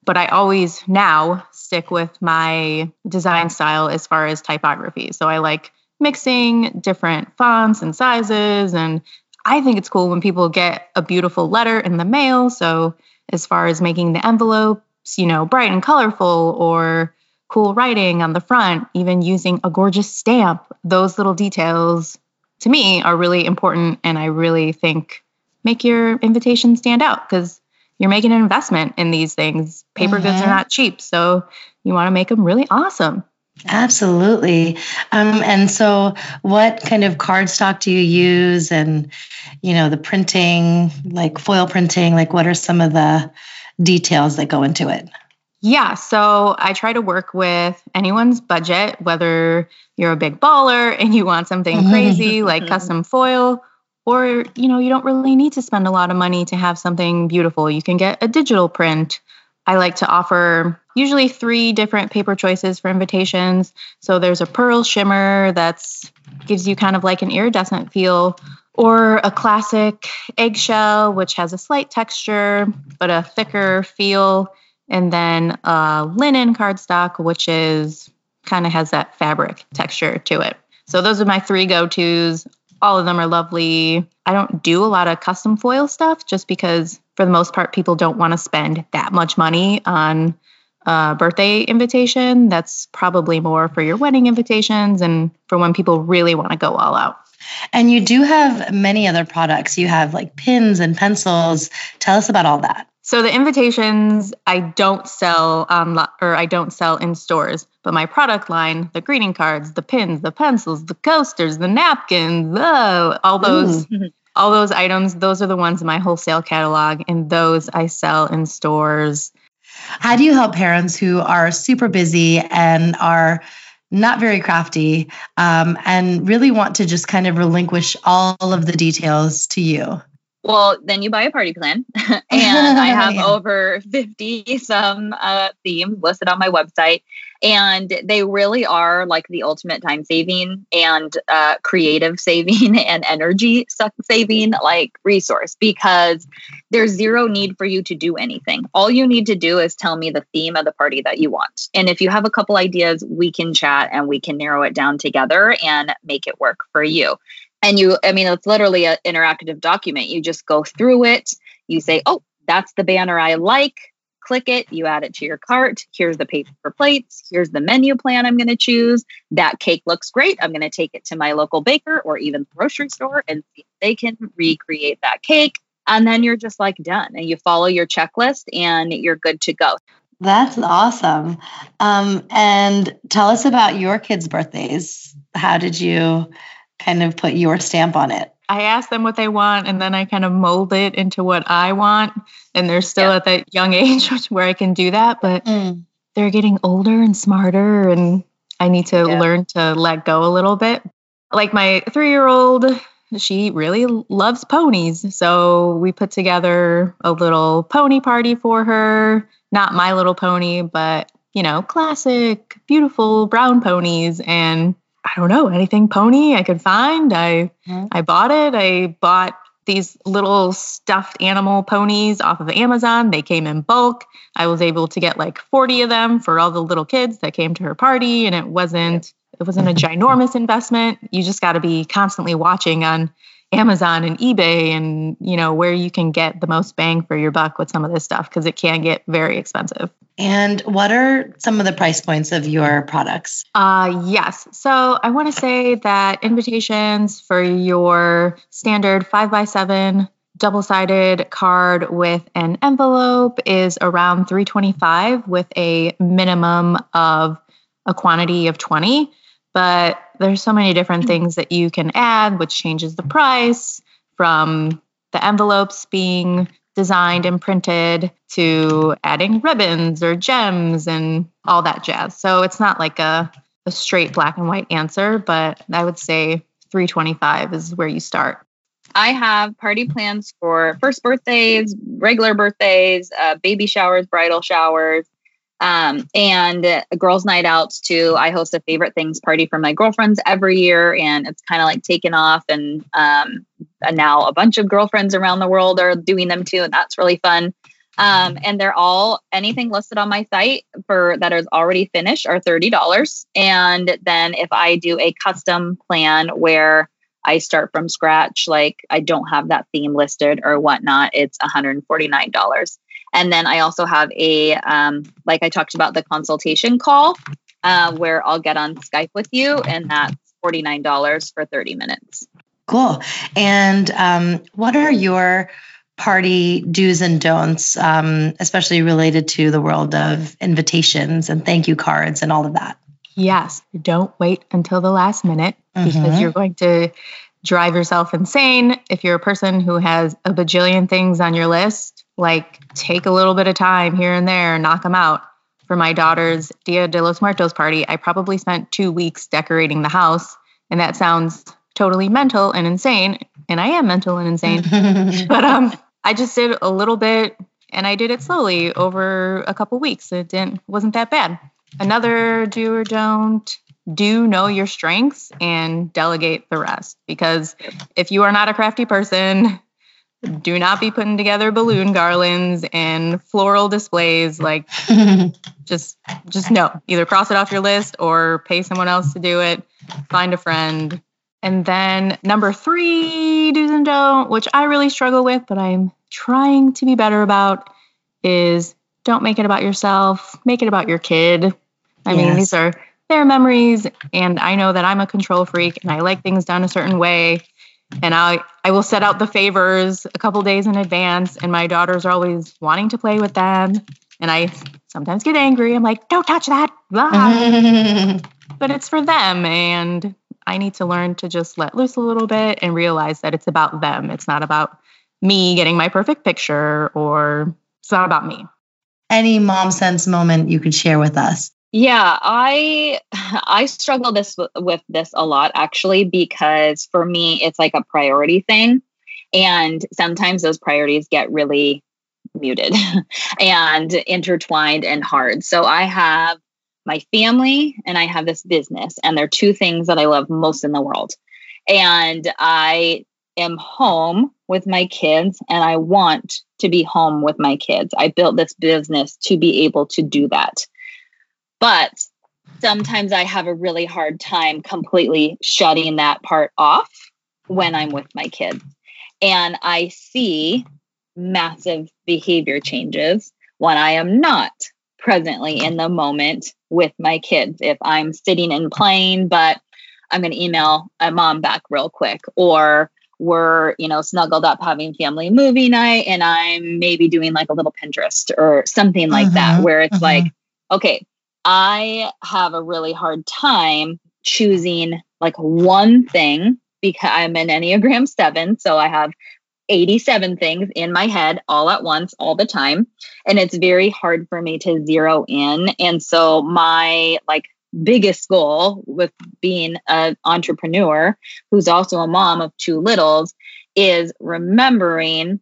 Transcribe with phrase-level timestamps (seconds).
[0.05, 5.11] But I always now stick with my design style as far as typography.
[5.11, 9.01] So I like mixing different fonts and sizes and
[9.45, 12.49] I think it's cool when people get a beautiful letter in the mail.
[12.49, 12.95] So,
[13.29, 17.13] as far as making the envelopes, you know, bright and colorful or
[17.47, 22.17] cool writing on the front, even using a gorgeous stamp, those little details
[22.61, 23.99] to me are really important.
[24.03, 25.23] And I really think
[25.63, 27.61] make your invitation stand out because
[27.99, 29.85] you're making an investment in these things.
[29.93, 30.23] Paper mm-hmm.
[30.23, 30.49] goods are mm-hmm.
[30.49, 31.01] not cheap.
[31.01, 31.45] So,
[31.83, 33.23] you want to make them really awesome.
[33.67, 34.77] Absolutely.
[35.11, 38.71] Um, and so, what kind of cardstock do you use?
[38.71, 39.11] And,
[39.61, 43.31] you know, the printing, like foil printing, like what are some of the
[43.81, 45.09] details that go into it?
[45.61, 45.93] Yeah.
[45.95, 51.25] So, I try to work with anyone's budget, whether you're a big baller and you
[51.25, 51.89] want something mm-hmm.
[51.89, 53.63] crazy like custom foil,
[54.05, 56.77] or, you know, you don't really need to spend a lot of money to have
[56.77, 57.71] something beautiful.
[57.71, 59.21] You can get a digital print.
[59.65, 63.73] I like to offer usually three different paper choices for invitations.
[63.99, 66.11] So there's a pearl shimmer that's
[66.47, 68.37] gives you kind of like an iridescent feel,
[68.73, 72.67] or a classic eggshell, which has a slight texture
[72.99, 74.53] but a thicker feel,
[74.89, 78.09] and then a linen cardstock, which is
[78.45, 80.57] kind of has that fabric texture to it.
[80.87, 82.47] So those are my three go tos.
[82.81, 84.07] All of them are lovely.
[84.25, 87.73] I don't do a lot of custom foil stuff just because, for the most part,
[87.73, 90.37] people don't want to spend that much money on
[90.85, 92.49] a birthday invitation.
[92.49, 96.73] That's probably more for your wedding invitations and for when people really want to go
[96.75, 97.17] all out.
[97.73, 99.77] And you do have many other products.
[99.77, 101.69] You have like pins and pencils.
[101.99, 102.87] Tell us about all that.
[103.05, 107.93] So the invitations I don't sell um, on or I don't sell in stores, but
[107.93, 113.19] my product line, the greeting cards, the pins, the pencils, the coasters, the napkins, oh,
[113.23, 114.09] all those Ooh.
[114.35, 118.25] all those items, those are the ones in my wholesale catalog and those I sell
[118.25, 119.31] in stores.
[119.87, 123.43] How do you help parents who are super busy and are
[123.91, 128.73] not very crafty um, and really want to just kind of relinquish all of the
[128.73, 130.01] details to you?
[130.43, 131.85] Well, then you buy a party plan.
[131.95, 133.25] and I have yeah.
[133.25, 137.01] over 50 some uh, themes listed on my website.
[137.43, 143.67] And they really are like the ultimate time saving and uh, creative saving and energy
[144.03, 146.27] saving like resource because
[146.71, 148.65] there's zero need for you to do anything.
[148.73, 151.29] All you need to do is tell me the theme of the party that you
[151.29, 151.69] want.
[151.73, 154.73] And if you have a couple ideas, we can chat and we can narrow it
[154.73, 157.15] down together and make it work for you
[157.65, 161.33] and you i mean it's literally an interactive document you just go through it
[161.67, 163.93] you say oh that's the banner i like
[164.25, 165.85] click it you add it to your cart.
[165.93, 167.23] Here's the paper plates.
[167.31, 169.05] Here's the menu plan i'm going to choose.
[169.31, 170.37] That cake looks great.
[170.41, 173.61] I'm going to take it to my local baker or even grocery store and see
[173.61, 175.59] if they can recreate that cake.
[175.87, 179.53] And then you're just like done and you follow your checklist and you're good to
[179.53, 179.75] go.
[180.19, 181.37] That's awesome.
[181.79, 185.15] Um, and tell us about your kids birthdays.
[185.35, 186.31] How did you
[186.79, 188.34] kind of put your stamp on it?
[188.47, 191.49] I ask them what they want and then I kind of mold it into what
[191.49, 192.13] I want.
[192.53, 193.15] And they're still yeah.
[193.17, 195.83] at that young age where I can do that, but mm.
[196.13, 198.23] they're getting older and smarter and
[198.59, 199.19] I need to yeah.
[199.19, 200.81] learn to let go a little bit.
[201.33, 202.65] Like my three year old,
[203.17, 205.15] she really loves ponies.
[205.15, 209.29] So we put together a little pony party for her.
[209.51, 214.21] Not my little pony, but, you know, classic, beautiful brown ponies.
[214.25, 217.13] And I don't know anything pony I could find.
[217.13, 217.87] I mm-hmm.
[217.91, 218.55] I bought it.
[218.55, 223.11] I bought these little stuffed animal ponies off of Amazon.
[223.11, 224.05] They came in bulk.
[224.35, 227.33] I was able to get like 40 of them for all the little kids that
[227.33, 230.99] came to her party and it wasn't it wasn't a ginormous investment.
[231.11, 233.13] You just got to be constantly watching on
[233.51, 237.31] Amazon and eBay and you know where you can get the most bang for your
[237.31, 239.89] buck with some of this stuff because it can get very expensive.
[240.17, 243.45] And what are some of the price points of your products?
[243.53, 244.47] Uh yes.
[244.51, 244.69] So
[245.01, 252.21] I want to say that invitations for your standard 5 by 7 double-sided card with
[252.35, 257.37] an envelope is around 325 with a minimum of
[257.85, 259.11] a quantity of 20
[259.55, 263.81] but there's so many different things that you can add, which changes the price
[264.17, 264.81] from
[265.13, 272.19] the envelopes being designed and printed to adding ribbons or gems and all that jazz.
[272.19, 273.31] So it's not like a,
[273.65, 278.45] a straight black and white answer, but I would say 325 is where you start.
[278.93, 285.05] I have party plans for first birthdays, regular birthdays, uh, baby showers, bridal showers,
[285.59, 288.15] um, and girls' night outs too.
[288.17, 291.65] I host a favorite things party for my girlfriends every year, and it's kind of
[291.65, 292.43] like taken off.
[292.49, 293.45] And, um,
[293.81, 296.97] and now a bunch of girlfriends around the world are doing them too, and that's
[296.97, 297.53] really fun.
[297.97, 302.41] Um, and they're all anything listed on my site for that is already finished are
[302.41, 303.25] thirty dollars.
[303.35, 306.89] And then if I do a custom plan where
[307.25, 312.77] I start from scratch, like I don't have that theme listed or whatnot, it's $149.
[313.13, 317.15] And then I also have a, um, like I talked about, the consultation call
[317.63, 322.27] uh, where I'll get on Skype with you, and that's $49 for 30 minutes.
[322.67, 323.01] Cool.
[323.35, 325.49] And um, what are your
[325.97, 331.75] party do's and don'ts, um, especially related to the world of invitations and thank you
[331.75, 332.77] cards and all of that?
[333.15, 335.87] Yes, don't wait until the last minute mm-hmm.
[335.87, 336.91] because you're going to
[337.43, 338.79] drive yourself insane.
[338.89, 343.11] If you're a person who has a bajillion things on your list, like take a
[343.11, 345.21] little bit of time here and there, knock them out.
[345.67, 349.89] For my daughter's Dia de los Muertos party, I probably spent two weeks decorating the
[349.89, 350.37] house.
[350.69, 353.19] And that sounds totally mental and insane.
[353.49, 354.61] And I am mental and insane.
[355.27, 355.73] but um,
[356.03, 357.35] I just did a little bit
[357.71, 360.11] and I did it slowly over a couple weeks.
[360.11, 361.39] It didn't wasn't that bad.
[361.79, 363.57] Another do or don't.
[363.91, 366.97] Do know your strengths and delegate the rest.
[367.07, 367.55] Because
[367.95, 369.59] if you are not a crafty person
[370.41, 374.39] do not be putting together balloon garlands and floral displays.
[374.39, 374.67] Like
[375.65, 375.97] just
[376.29, 379.63] just no either cross it off your list or pay someone else to do it.
[380.09, 381.01] Find a friend.
[381.41, 386.73] And then number three do's and don't which i really struggle with but i'm trying
[386.73, 387.69] to be better about
[388.23, 390.35] is don't make it about yourself.
[390.45, 391.53] Make it about your kid
[392.05, 392.17] i yes.
[392.17, 392.73] mean these are
[393.09, 396.63] their memories and i know that i'm a control freak and i like things done
[396.63, 397.39] a certain way
[398.01, 401.67] and I I will set out the favors a couple days in advance and my
[401.67, 403.73] daughters are always wanting to play with them
[404.19, 404.51] and I
[404.87, 405.75] sometimes get angry.
[405.75, 406.71] I'm like, "Don't touch that."
[408.59, 410.15] but it's for them and
[410.47, 413.47] I need to learn to just let loose a little bit and realize that it's
[413.47, 414.09] about them.
[414.11, 414.77] It's not about
[415.21, 418.45] me getting my perfect picture or it's not about me.
[419.09, 421.51] Any mom sense moment you could share with us?
[421.75, 427.73] Yeah, I I struggle this with this a lot actually because for me it's like
[427.75, 428.81] a priority thing
[429.33, 431.83] and sometimes those priorities get really
[432.33, 432.73] muted
[433.41, 435.43] and intertwined and hard.
[435.43, 436.37] So I have
[436.85, 440.63] my family and I have this business and they're two things that I love most
[440.63, 441.11] in the world.
[441.67, 443.03] And I
[443.35, 447.93] am home with my kids and I want to be home with my kids.
[447.97, 450.65] I built this business to be able to do that.
[451.59, 451.91] But
[452.59, 456.89] sometimes I have a really hard time completely shutting that part off
[457.47, 458.63] when I'm with my kids.
[459.21, 460.65] And I see
[461.15, 464.51] massive behavior changes when I am not
[464.99, 467.59] presently in the moment with my kids.
[467.61, 469.61] If I'm sitting and playing, but
[470.11, 474.61] I'm going to email a mom back real quick, or we're, you know, snuggled up
[474.61, 479.27] having family movie night and I'm maybe doing like a little Pinterest or something like
[479.27, 480.03] mm-hmm, that, where it's mm-hmm.
[480.03, 480.25] like,
[480.71, 481.05] okay,
[481.45, 488.59] I have a really hard time choosing like one thing because I'm an Enneagram 7.
[488.59, 489.11] So I have
[489.69, 492.87] 87 things in my head all at once, all the time.
[493.25, 495.69] And it's very hard for me to zero in.
[495.79, 497.45] And so my like
[497.83, 501.17] biggest goal with being an entrepreneur
[501.51, 503.33] who's also a mom of two littles
[503.75, 505.39] is remembering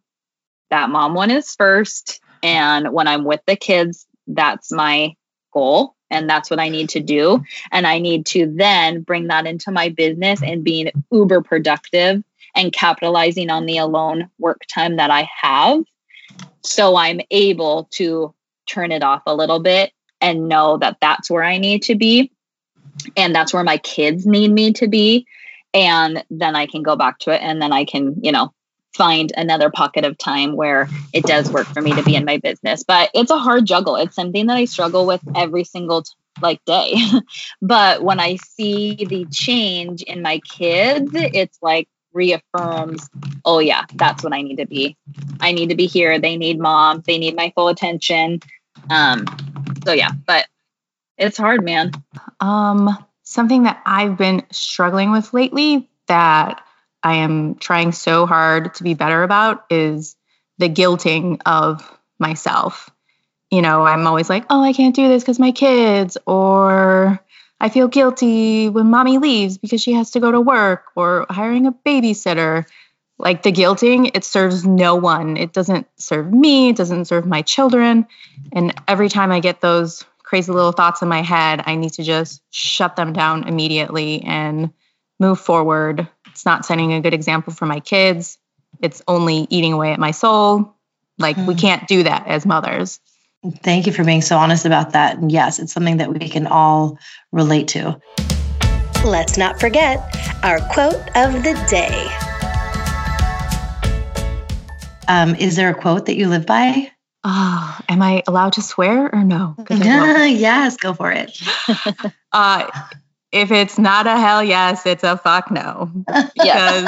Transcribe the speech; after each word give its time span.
that 0.70 0.90
mom 0.90 1.14
one 1.14 1.30
is 1.30 1.54
first. 1.54 2.20
And 2.42 2.92
when 2.92 3.08
I'm 3.08 3.24
with 3.24 3.40
the 3.46 3.56
kids, 3.56 4.06
that's 4.26 4.72
my 4.72 5.14
goal 5.54 5.94
and 6.10 6.28
that's 6.28 6.50
what 6.50 6.60
I 6.60 6.68
need 6.68 6.90
to 6.90 7.00
do. 7.00 7.42
And 7.72 7.86
I 7.86 7.98
need 7.98 8.26
to 8.26 8.46
then 8.46 9.00
bring 9.00 9.28
that 9.28 9.46
into 9.46 9.70
my 9.70 9.88
business 9.88 10.42
and 10.42 10.62
being 10.62 10.90
uber 11.10 11.40
productive 11.40 12.22
and 12.54 12.72
capitalizing 12.72 13.50
on 13.50 13.66
the 13.66 13.78
alone 13.78 14.30
work 14.38 14.62
time 14.72 14.96
that 14.96 15.10
I 15.10 15.28
have. 15.40 15.82
So 16.62 16.96
I'm 16.96 17.20
able 17.30 17.88
to 17.92 18.34
turn 18.66 18.92
it 18.92 19.02
off 19.02 19.22
a 19.26 19.34
little 19.34 19.60
bit 19.60 19.92
and 20.20 20.48
know 20.48 20.76
that 20.78 20.98
that's 21.00 21.30
where 21.30 21.42
I 21.42 21.58
need 21.58 21.82
to 21.84 21.94
be. 21.94 22.30
And 23.16 23.34
that's 23.34 23.52
where 23.52 23.64
my 23.64 23.78
kids 23.78 24.24
need 24.26 24.52
me 24.52 24.72
to 24.74 24.88
be. 24.88 25.26
And 25.72 26.24
then 26.30 26.54
I 26.54 26.66
can 26.66 26.82
go 26.82 26.94
back 26.96 27.18
to 27.20 27.30
it 27.30 27.42
and 27.42 27.60
then 27.60 27.72
I 27.72 27.84
can, 27.84 28.16
you 28.22 28.30
know, 28.30 28.52
find 28.94 29.32
another 29.36 29.70
pocket 29.70 30.04
of 30.04 30.16
time 30.16 30.56
where 30.56 30.88
it 31.12 31.24
does 31.24 31.50
work 31.50 31.66
for 31.66 31.80
me 31.80 31.92
to 31.92 32.02
be 32.02 32.14
in 32.14 32.24
my 32.24 32.38
business. 32.38 32.84
But 32.84 33.10
it's 33.14 33.30
a 33.30 33.38
hard 33.38 33.66
juggle. 33.66 33.96
It's 33.96 34.14
something 34.14 34.46
that 34.46 34.56
i 34.56 34.64
struggle 34.64 35.06
with 35.06 35.20
every 35.34 35.64
single 35.64 36.02
t- 36.02 36.12
like 36.40 36.64
day. 36.64 36.94
But 37.62 38.02
when 38.02 38.20
i 38.20 38.36
see 38.36 39.04
the 39.08 39.26
change 39.32 40.02
in 40.02 40.22
my 40.22 40.40
kids 40.40 41.10
it's 41.14 41.58
like 41.62 41.88
reaffirms 42.12 43.08
oh 43.44 43.58
yeah 43.58 43.84
that's 43.94 44.22
what 44.22 44.32
i 44.32 44.42
need 44.42 44.56
to 44.56 44.66
be. 44.66 44.96
I 45.40 45.52
need 45.52 45.70
to 45.70 45.74
be 45.74 45.86
here. 45.86 46.18
They 46.18 46.36
need 46.36 46.60
mom. 46.60 47.02
They 47.04 47.18
need 47.18 47.34
my 47.34 47.52
full 47.54 47.68
attention. 47.68 48.40
Um 48.90 49.26
so 49.84 49.92
yeah 49.92 50.10
but 50.26 50.46
it's 51.18 51.36
hard 51.36 51.64
man. 51.64 51.92
Um 52.40 52.96
something 53.22 53.64
that 53.64 53.82
i've 53.86 54.16
been 54.18 54.42
struggling 54.50 55.10
with 55.10 55.32
lately 55.32 55.88
that 56.06 56.63
I 57.04 57.16
am 57.16 57.56
trying 57.56 57.92
so 57.92 58.24
hard 58.24 58.74
to 58.76 58.82
be 58.82 58.94
better 58.94 59.22
about 59.22 59.66
is 59.68 60.16
the 60.56 60.70
guilting 60.70 61.40
of 61.44 61.86
myself. 62.18 62.90
You 63.50 63.60
know, 63.60 63.82
I'm 63.82 64.06
always 64.06 64.30
like, 64.30 64.46
oh, 64.48 64.62
I 64.62 64.72
can't 64.72 64.96
do 64.96 65.06
this 65.06 65.22
because 65.22 65.38
my 65.38 65.52
kids, 65.52 66.16
or 66.26 67.20
I 67.60 67.68
feel 67.68 67.88
guilty 67.88 68.70
when 68.70 68.86
mommy 68.86 69.18
leaves 69.18 69.58
because 69.58 69.82
she 69.82 69.92
has 69.92 70.12
to 70.12 70.20
go 70.20 70.32
to 70.32 70.40
work, 70.40 70.86
or 70.96 71.26
hiring 71.28 71.66
a 71.66 71.72
babysitter. 71.72 72.64
Like 73.18 73.42
the 73.42 73.52
guilting, 73.52 74.10
it 74.14 74.24
serves 74.24 74.66
no 74.66 74.96
one. 74.96 75.36
It 75.36 75.52
doesn't 75.52 75.86
serve 75.96 76.32
me, 76.32 76.70
it 76.70 76.76
doesn't 76.76 77.04
serve 77.04 77.26
my 77.26 77.42
children. 77.42 78.08
And 78.50 78.74
every 78.88 79.08
time 79.08 79.30
I 79.30 79.38
get 79.38 79.60
those 79.60 80.04
crazy 80.24 80.50
little 80.50 80.72
thoughts 80.72 81.02
in 81.02 81.08
my 81.08 81.22
head, 81.22 81.62
I 81.66 81.76
need 81.76 81.92
to 81.92 82.02
just 82.02 82.42
shut 82.50 82.96
them 82.96 83.12
down 83.12 83.46
immediately 83.46 84.22
and 84.22 84.72
move 85.20 85.38
forward 85.38 86.08
it's 86.34 86.44
not 86.44 86.66
setting 86.66 86.92
a 86.92 87.00
good 87.00 87.14
example 87.14 87.52
for 87.52 87.64
my 87.64 87.78
kids. 87.78 88.38
It's 88.82 89.00
only 89.06 89.46
eating 89.50 89.72
away 89.72 89.92
at 89.92 90.00
my 90.00 90.10
soul. 90.10 90.74
Like 91.16 91.36
mm. 91.36 91.46
we 91.46 91.54
hmm. 91.54 91.60
can't 91.60 91.86
do 91.86 92.02
that 92.02 92.26
as 92.26 92.44
mothers. 92.44 92.98
Thank 93.62 93.86
you 93.86 93.92
for 93.92 94.02
being 94.02 94.20
so 94.20 94.36
honest 94.36 94.66
about 94.66 94.94
that. 94.94 95.16
And 95.16 95.30
yes, 95.30 95.60
it's 95.60 95.72
something 95.72 95.98
that 95.98 96.12
we 96.12 96.28
can 96.28 96.48
all 96.48 96.98
relate 97.30 97.68
to. 97.68 98.00
Let's 99.04 99.38
not 99.38 99.60
forget 99.60 100.00
our 100.42 100.58
quote 100.72 100.96
of 101.14 101.44
the 101.44 101.54
day. 101.70 102.04
Um, 105.06 105.36
is 105.36 105.54
there 105.54 105.70
a 105.70 105.74
quote 105.74 106.06
that 106.06 106.16
you 106.16 106.28
live 106.28 106.46
by? 106.46 106.90
Oh, 107.22 107.80
am 107.88 108.02
I 108.02 108.24
allowed 108.26 108.54
to 108.54 108.62
swear 108.62 109.14
or 109.14 109.22
no? 109.22 109.54
yes, 109.70 110.78
go 110.78 110.94
for 110.94 111.12
it. 111.12 111.40
uh, 112.32 112.70
if 113.34 113.50
it's 113.50 113.78
not 113.78 114.06
a 114.06 114.16
hell 114.16 114.44
yes, 114.44 114.86
it's 114.86 115.02
a 115.02 115.16
fuck 115.16 115.50
no. 115.50 115.90
Because 116.34 116.84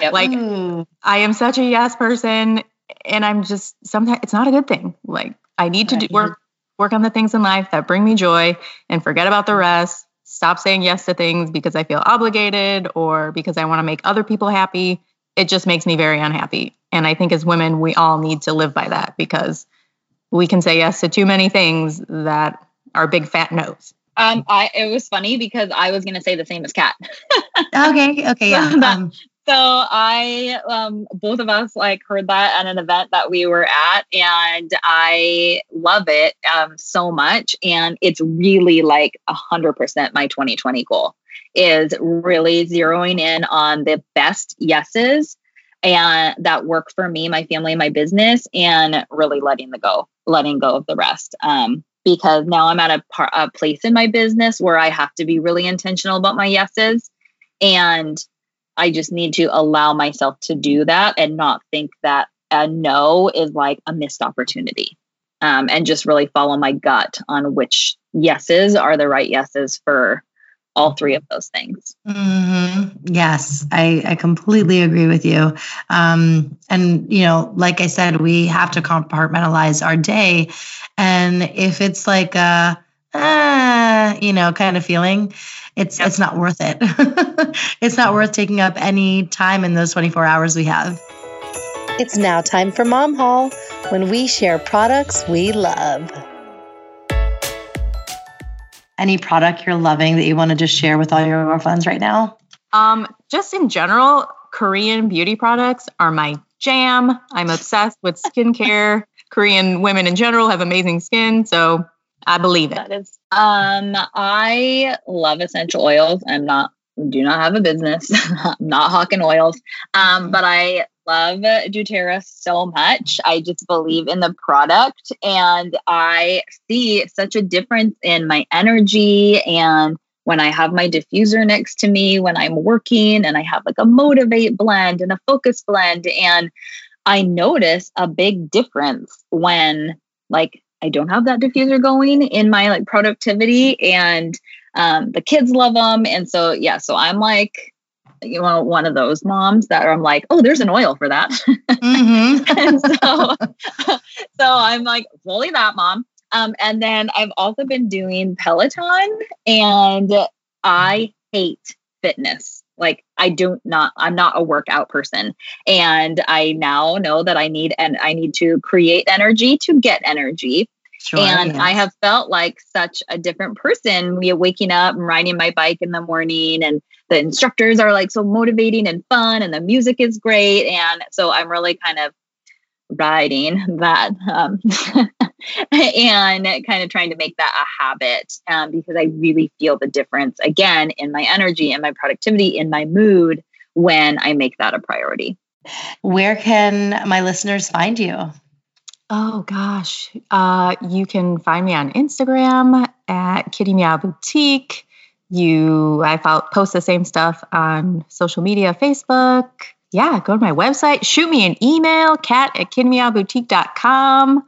yep. 0.00 0.12
like 0.12 0.30
mm. 0.30 0.86
I 1.02 1.18
am 1.18 1.32
such 1.32 1.58
a 1.58 1.64
yes 1.64 1.94
person 1.94 2.62
and 3.04 3.24
I'm 3.24 3.44
just 3.44 3.76
sometimes 3.86 4.20
it's 4.22 4.32
not 4.32 4.48
a 4.48 4.50
good 4.50 4.66
thing. 4.66 4.94
Like 5.06 5.36
I 5.56 5.68
need 5.68 5.90
to 5.90 5.96
do, 5.96 6.08
work 6.10 6.40
work 6.78 6.92
on 6.92 7.02
the 7.02 7.10
things 7.10 7.34
in 7.34 7.42
life 7.42 7.70
that 7.70 7.86
bring 7.86 8.04
me 8.04 8.16
joy 8.16 8.56
and 8.88 9.02
forget 9.02 9.26
about 9.26 9.46
the 9.46 9.54
rest. 9.54 10.04
Stop 10.24 10.58
saying 10.58 10.82
yes 10.82 11.04
to 11.06 11.14
things 11.14 11.50
because 11.50 11.76
I 11.76 11.84
feel 11.84 12.02
obligated 12.04 12.88
or 12.94 13.30
because 13.30 13.56
I 13.56 13.66
want 13.66 13.78
to 13.78 13.84
make 13.84 14.00
other 14.02 14.24
people 14.24 14.48
happy. 14.48 15.00
It 15.36 15.48
just 15.48 15.66
makes 15.66 15.86
me 15.86 15.96
very 15.96 16.18
unhappy. 16.18 16.74
And 16.90 17.06
I 17.06 17.14
think 17.14 17.30
as 17.30 17.44
women, 17.44 17.78
we 17.78 17.94
all 17.94 18.18
need 18.18 18.42
to 18.42 18.52
live 18.52 18.74
by 18.74 18.88
that 18.88 19.16
because 19.16 19.66
we 20.30 20.48
can 20.48 20.62
say 20.62 20.78
yes 20.78 21.00
to 21.00 21.08
too 21.08 21.26
many 21.26 21.50
things 21.50 22.00
that 22.08 22.66
are 22.94 23.06
big 23.06 23.28
fat 23.28 23.52
no's. 23.52 23.94
Um, 24.16 24.44
I 24.48 24.70
it 24.74 24.90
was 24.90 25.08
funny 25.08 25.36
because 25.36 25.70
I 25.74 25.90
was 25.90 26.04
gonna 26.04 26.22
say 26.22 26.34
the 26.34 26.46
same 26.46 26.64
as 26.64 26.72
Kat. 26.72 26.94
okay, 27.74 28.30
okay, 28.30 28.50
yeah. 28.50 28.74
Um, 28.84 29.12
so 29.46 29.52
I, 29.54 30.58
um, 30.70 31.06
both 31.12 31.38
of 31.38 31.50
us 31.50 31.76
like 31.76 32.00
heard 32.08 32.28
that 32.28 32.60
at 32.60 32.66
an 32.66 32.78
event 32.78 33.10
that 33.10 33.30
we 33.30 33.44
were 33.46 33.66
at, 33.66 34.06
and 34.10 34.70
I 34.82 35.60
love 35.70 36.04
it 36.08 36.34
um, 36.56 36.78
so 36.78 37.12
much. 37.12 37.54
And 37.62 37.98
it's 38.00 38.22
really 38.22 38.80
like 38.80 39.20
a 39.28 39.34
hundred 39.34 39.74
percent 39.74 40.14
my 40.14 40.28
2020 40.28 40.84
goal 40.84 41.14
is 41.54 41.92
really 42.00 42.66
zeroing 42.66 43.20
in 43.20 43.44
on 43.44 43.84
the 43.84 44.02
best 44.14 44.56
yeses 44.58 45.36
and 45.82 46.34
that 46.38 46.64
work 46.64 46.90
for 46.94 47.08
me, 47.08 47.28
my 47.28 47.44
family, 47.44 47.76
my 47.76 47.90
business, 47.90 48.46
and 48.54 49.06
really 49.10 49.40
letting 49.40 49.70
the 49.70 49.78
go, 49.78 50.08
letting 50.26 50.58
go 50.58 50.76
of 50.76 50.86
the 50.86 50.96
rest. 50.96 51.34
Um, 51.42 51.84
because 52.04 52.46
now 52.46 52.68
I'm 52.68 52.80
at 52.80 52.90
a, 52.90 53.04
par- 53.12 53.30
a 53.32 53.50
place 53.50 53.80
in 53.84 53.94
my 53.94 54.06
business 54.06 54.60
where 54.60 54.78
I 54.78 54.90
have 54.90 55.14
to 55.14 55.24
be 55.24 55.38
really 55.38 55.66
intentional 55.66 56.16
about 56.16 56.36
my 56.36 56.46
yeses. 56.46 57.10
And 57.60 58.18
I 58.76 58.90
just 58.90 59.12
need 59.12 59.34
to 59.34 59.48
allow 59.50 59.94
myself 59.94 60.38
to 60.42 60.54
do 60.54 60.84
that 60.84 61.14
and 61.18 61.36
not 61.36 61.62
think 61.70 61.90
that 62.02 62.28
a 62.50 62.66
no 62.66 63.30
is 63.34 63.52
like 63.52 63.80
a 63.86 63.92
missed 63.92 64.22
opportunity. 64.22 64.98
Um, 65.40 65.68
and 65.70 65.84
just 65.84 66.06
really 66.06 66.26
follow 66.26 66.56
my 66.56 66.72
gut 66.72 67.18
on 67.28 67.54
which 67.54 67.96
yeses 68.12 68.76
are 68.76 68.96
the 68.96 69.08
right 69.08 69.28
yeses 69.28 69.80
for 69.84 70.23
all 70.76 70.92
three 70.92 71.14
of 71.14 71.24
those 71.30 71.48
things. 71.48 71.96
Mm-hmm. 72.06 73.14
Yes, 73.14 73.66
I, 73.70 74.02
I 74.04 74.14
completely 74.16 74.82
agree 74.82 75.06
with 75.06 75.24
you. 75.24 75.54
Um, 75.88 76.58
and, 76.68 77.12
you 77.12 77.22
know, 77.22 77.52
like 77.54 77.80
I 77.80 77.86
said, 77.86 78.20
we 78.20 78.46
have 78.46 78.72
to 78.72 78.82
compartmentalize 78.82 79.84
our 79.84 79.96
day. 79.96 80.50
And 80.96 81.42
if 81.42 81.80
it's 81.80 82.06
like 82.06 82.34
a, 82.34 82.82
ah, 83.14 84.18
you 84.20 84.32
know, 84.32 84.52
kind 84.52 84.76
of 84.76 84.84
feeling, 84.84 85.32
it's 85.76 85.98
yep. 85.98 86.08
it's 86.08 86.18
not 86.18 86.36
worth 86.36 86.58
it. 86.60 86.78
it's 87.80 87.96
not 87.96 88.14
worth 88.14 88.32
taking 88.32 88.60
up 88.60 88.74
any 88.76 89.26
time 89.26 89.64
in 89.64 89.74
those 89.74 89.92
24 89.92 90.24
hours 90.24 90.56
we 90.56 90.64
have. 90.64 91.00
It's 91.96 92.16
now 92.16 92.40
time 92.40 92.72
for 92.72 92.84
Mom 92.84 93.14
Haul 93.14 93.50
when 93.90 94.10
we 94.10 94.26
share 94.26 94.58
products 94.58 95.24
we 95.28 95.52
love 95.52 96.10
any 98.98 99.18
product 99.18 99.66
you're 99.66 99.74
loving 99.74 100.16
that 100.16 100.24
you 100.24 100.36
want 100.36 100.50
to 100.50 100.56
just 100.56 100.74
share 100.74 100.98
with 100.98 101.12
all 101.12 101.24
your 101.24 101.58
friends 101.60 101.86
right 101.86 102.00
now? 102.00 102.38
Um, 102.72 103.06
just 103.30 103.54
in 103.54 103.68
general, 103.68 104.26
Korean 104.52 105.08
beauty 105.08 105.36
products 105.36 105.88
are 105.98 106.10
my 106.10 106.36
jam. 106.58 107.18
I'm 107.32 107.50
obsessed 107.50 107.98
with 108.02 108.20
skincare. 108.22 109.04
Korean 109.30 109.82
women 109.82 110.06
in 110.06 110.14
general 110.14 110.48
have 110.48 110.60
amazing 110.60 111.00
skin, 111.00 111.44
so 111.44 111.84
I 112.26 112.38
believe 112.38 112.72
it. 112.72 112.76
That 112.76 112.92
is. 112.92 113.18
Um, 113.32 113.94
I 114.14 114.96
love 115.08 115.40
essential 115.40 115.82
oils. 115.82 116.22
I'm 116.26 116.44
not 116.44 116.70
do 117.08 117.22
not 117.22 117.40
have 117.40 117.54
a 117.56 117.60
business. 117.60 118.10
I'm 118.44 118.54
not 118.60 118.90
hawking 118.90 119.22
oils. 119.22 119.60
Um, 119.94 120.30
but 120.30 120.44
I 120.44 120.86
love 121.06 121.40
doTERRA 121.40 122.24
so 122.24 122.66
much. 122.66 123.20
I 123.24 123.40
just 123.40 123.66
believe 123.66 124.08
in 124.08 124.20
the 124.20 124.34
product 124.44 125.12
and 125.22 125.76
I 125.86 126.42
see 126.68 127.06
such 127.08 127.36
a 127.36 127.42
difference 127.42 127.96
in 128.02 128.26
my 128.26 128.46
energy 128.52 129.40
and 129.42 129.96
when 130.24 130.40
I 130.40 130.50
have 130.50 130.72
my 130.72 130.88
diffuser 130.88 131.46
next 131.46 131.78
to 131.80 131.88
me 131.88 132.18
when 132.18 132.36
I'm 132.36 132.56
working 132.56 133.24
and 133.24 133.36
I 133.36 133.42
have 133.42 133.62
like 133.66 133.78
a 133.78 133.84
motivate 133.84 134.56
blend 134.56 135.00
and 135.00 135.12
a 135.12 135.18
focus 135.26 135.62
blend 135.66 136.06
and 136.06 136.50
I 137.06 137.22
notice 137.22 137.92
a 137.96 138.08
big 138.08 138.50
difference 138.50 139.24
when 139.30 139.96
like 140.30 140.62
I 140.82 140.88
don't 140.88 141.08
have 141.08 141.26
that 141.26 141.40
diffuser 141.40 141.80
going 141.80 142.22
in 142.22 142.50
my 142.50 142.68
like 142.68 142.86
productivity 142.86 143.80
and 143.92 144.38
um, 144.74 145.12
the 145.12 145.20
kids 145.20 145.50
love 145.50 145.74
them 145.74 146.06
and 146.06 146.28
so 146.28 146.52
yeah 146.52 146.78
so 146.78 146.96
I'm 146.96 147.18
like 147.18 147.73
you 148.24 148.40
know, 148.40 148.62
one 148.62 148.86
of 148.86 148.94
those 148.94 149.24
moms 149.24 149.68
that 149.68 149.88
I'm 149.88 150.02
like, 150.02 150.26
oh, 150.30 150.42
there's 150.42 150.60
an 150.60 150.70
oil 150.70 150.96
for 150.96 151.08
that. 151.08 151.30
Mm-hmm. 151.30 152.44
and 152.58 152.80
so, 152.80 153.96
so 154.38 154.44
I'm 154.44 154.84
like, 154.84 155.06
fully 155.24 155.50
that 155.50 155.76
mom. 155.76 156.04
Um, 156.32 156.54
and 156.58 156.82
then 156.82 157.10
I've 157.16 157.32
also 157.36 157.64
been 157.64 157.88
doing 157.88 158.36
Peloton 158.36 159.18
and 159.46 160.12
I 160.64 161.12
hate 161.32 161.76
fitness. 162.02 162.62
Like 162.76 163.04
I 163.16 163.28
do 163.28 163.60
not, 163.64 163.64
not 163.64 163.92
I'm 163.96 164.14
not 164.14 164.32
a 164.36 164.42
workout 164.42 164.88
person. 164.88 165.34
And 165.66 166.22
I 166.26 166.52
now 166.52 166.96
know 166.96 167.22
that 167.22 167.36
I 167.36 167.48
need, 167.48 167.74
and 167.78 167.96
I 167.98 168.14
need 168.14 168.34
to 168.34 168.58
create 168.62 169.04
energy 169.08 169.58
to 169.62 169.80
get 169.80 170.02
energy. 170.04 170.68
Sure, 170.98 171.20
and 171.20 171.52
yes. 171.52 171.60
I 171.60 171.70
have 171.72 171.92
felt 172.00 172.30
like 172.30 172.58
such 172.74 173.02
a 173.08 173.18
different 173.18 173.58
person. 173.58 174.16
We 174.16 174.32
waking 174.32 174.70
up 174.70 174.94
and 174.94 175.06
riding 175.06 175.36
my 175.36 175.52
bike 175.54 175.78
in 175.80 175.90
the 175.90 176.00
morning 176.00 176.64
and 176.64 176.82
the 177.10 177.18
instructors 177.18 177.78
are 177.80 177.92
like 177.92 178.10
so 178.10 178.22
motivating 178.22 178.88
and 178.88 179.04
fun 179.08 179.42
and 179.42 179.52
the 179.52 179.60
music 179.60 179.96
is 179.98 180.18
great 180.18 180.66
and 180.66 181.02
so 181.10 181.30
i'm 181.30 181.48
really 181.48 181.74
kind 181.74 181.98
of 181.98 182.12
riding 182.90 183.78
that 183.78 184.10
um, 184.30 184.60
and 185.72 186.66
kind 186.66 186.82
of 186.82 186.90
trying 186.90 187.10
to 187.10 187.16
make 187.16 187.36
that 187.38 187.52
a 187.56 187.82
habit 187.82 188.32
um, 188.48 188.70
because 188.70 188.96
i 188.96 189.04
really 189.04 189.50
feel 189.58 189.78
the 189.78 189.86
difference 189.86 190.38
again 190.40 190.90
in 190.90 191.10
my 191.10 191.26
energy 191.28 191.72
and 191.72 191.82
my 191.82 191.92
productivity 191.92 192.56
in 192.58 192.70
my 192.70 192.84
mood 192.84 193.42
when 193.72 194.18
i 194.18 194.32
make 194.32 194.56
that 194.58 194.74
a 194.74 194.78
priority 194.78 195.36
where 196.02 196.36
can 196.36 197.08
my 197.08 197.22
listeners 197.22 197.68
find 197.68 197.98
you 197.98 198.30
Oh 199.10 199.42
gosh. 199.42 200.10
Uh, 200.30 200.76
you 200.88 201.04
can 201.04 201.38
find 201.38 201.66
me 201.66 201.74
on 201.74 201.92
Instagram 201.92 202.88
at 203.06 203.52
Kitty 203.52 203.74
Meow 203.74 203.98
Boutique. 203.98 204.83
You, 205.34 206.02
I 206.04 206.16
post 206.16 206.72
the 206.72 206.80
same 206.80 207.04
stuff 207.04 207.42
on 207.50 208.04
social 208.08 208.44
media, 208.44 208.72
Facebook. 208.72 209.50
Yeah, 209.90 210.20
go 210.24 210.34
to 210.34 210.40
my 210.40 210.52
website, 210.52 211.04
shoot 211.04 211.28
me 211.28 211.44
an 211.44 211.56
email, 211.62 212.16
cat 212.16 212.52
at 212.54 212.70
kittymeowboutique.com. 212.70 214.44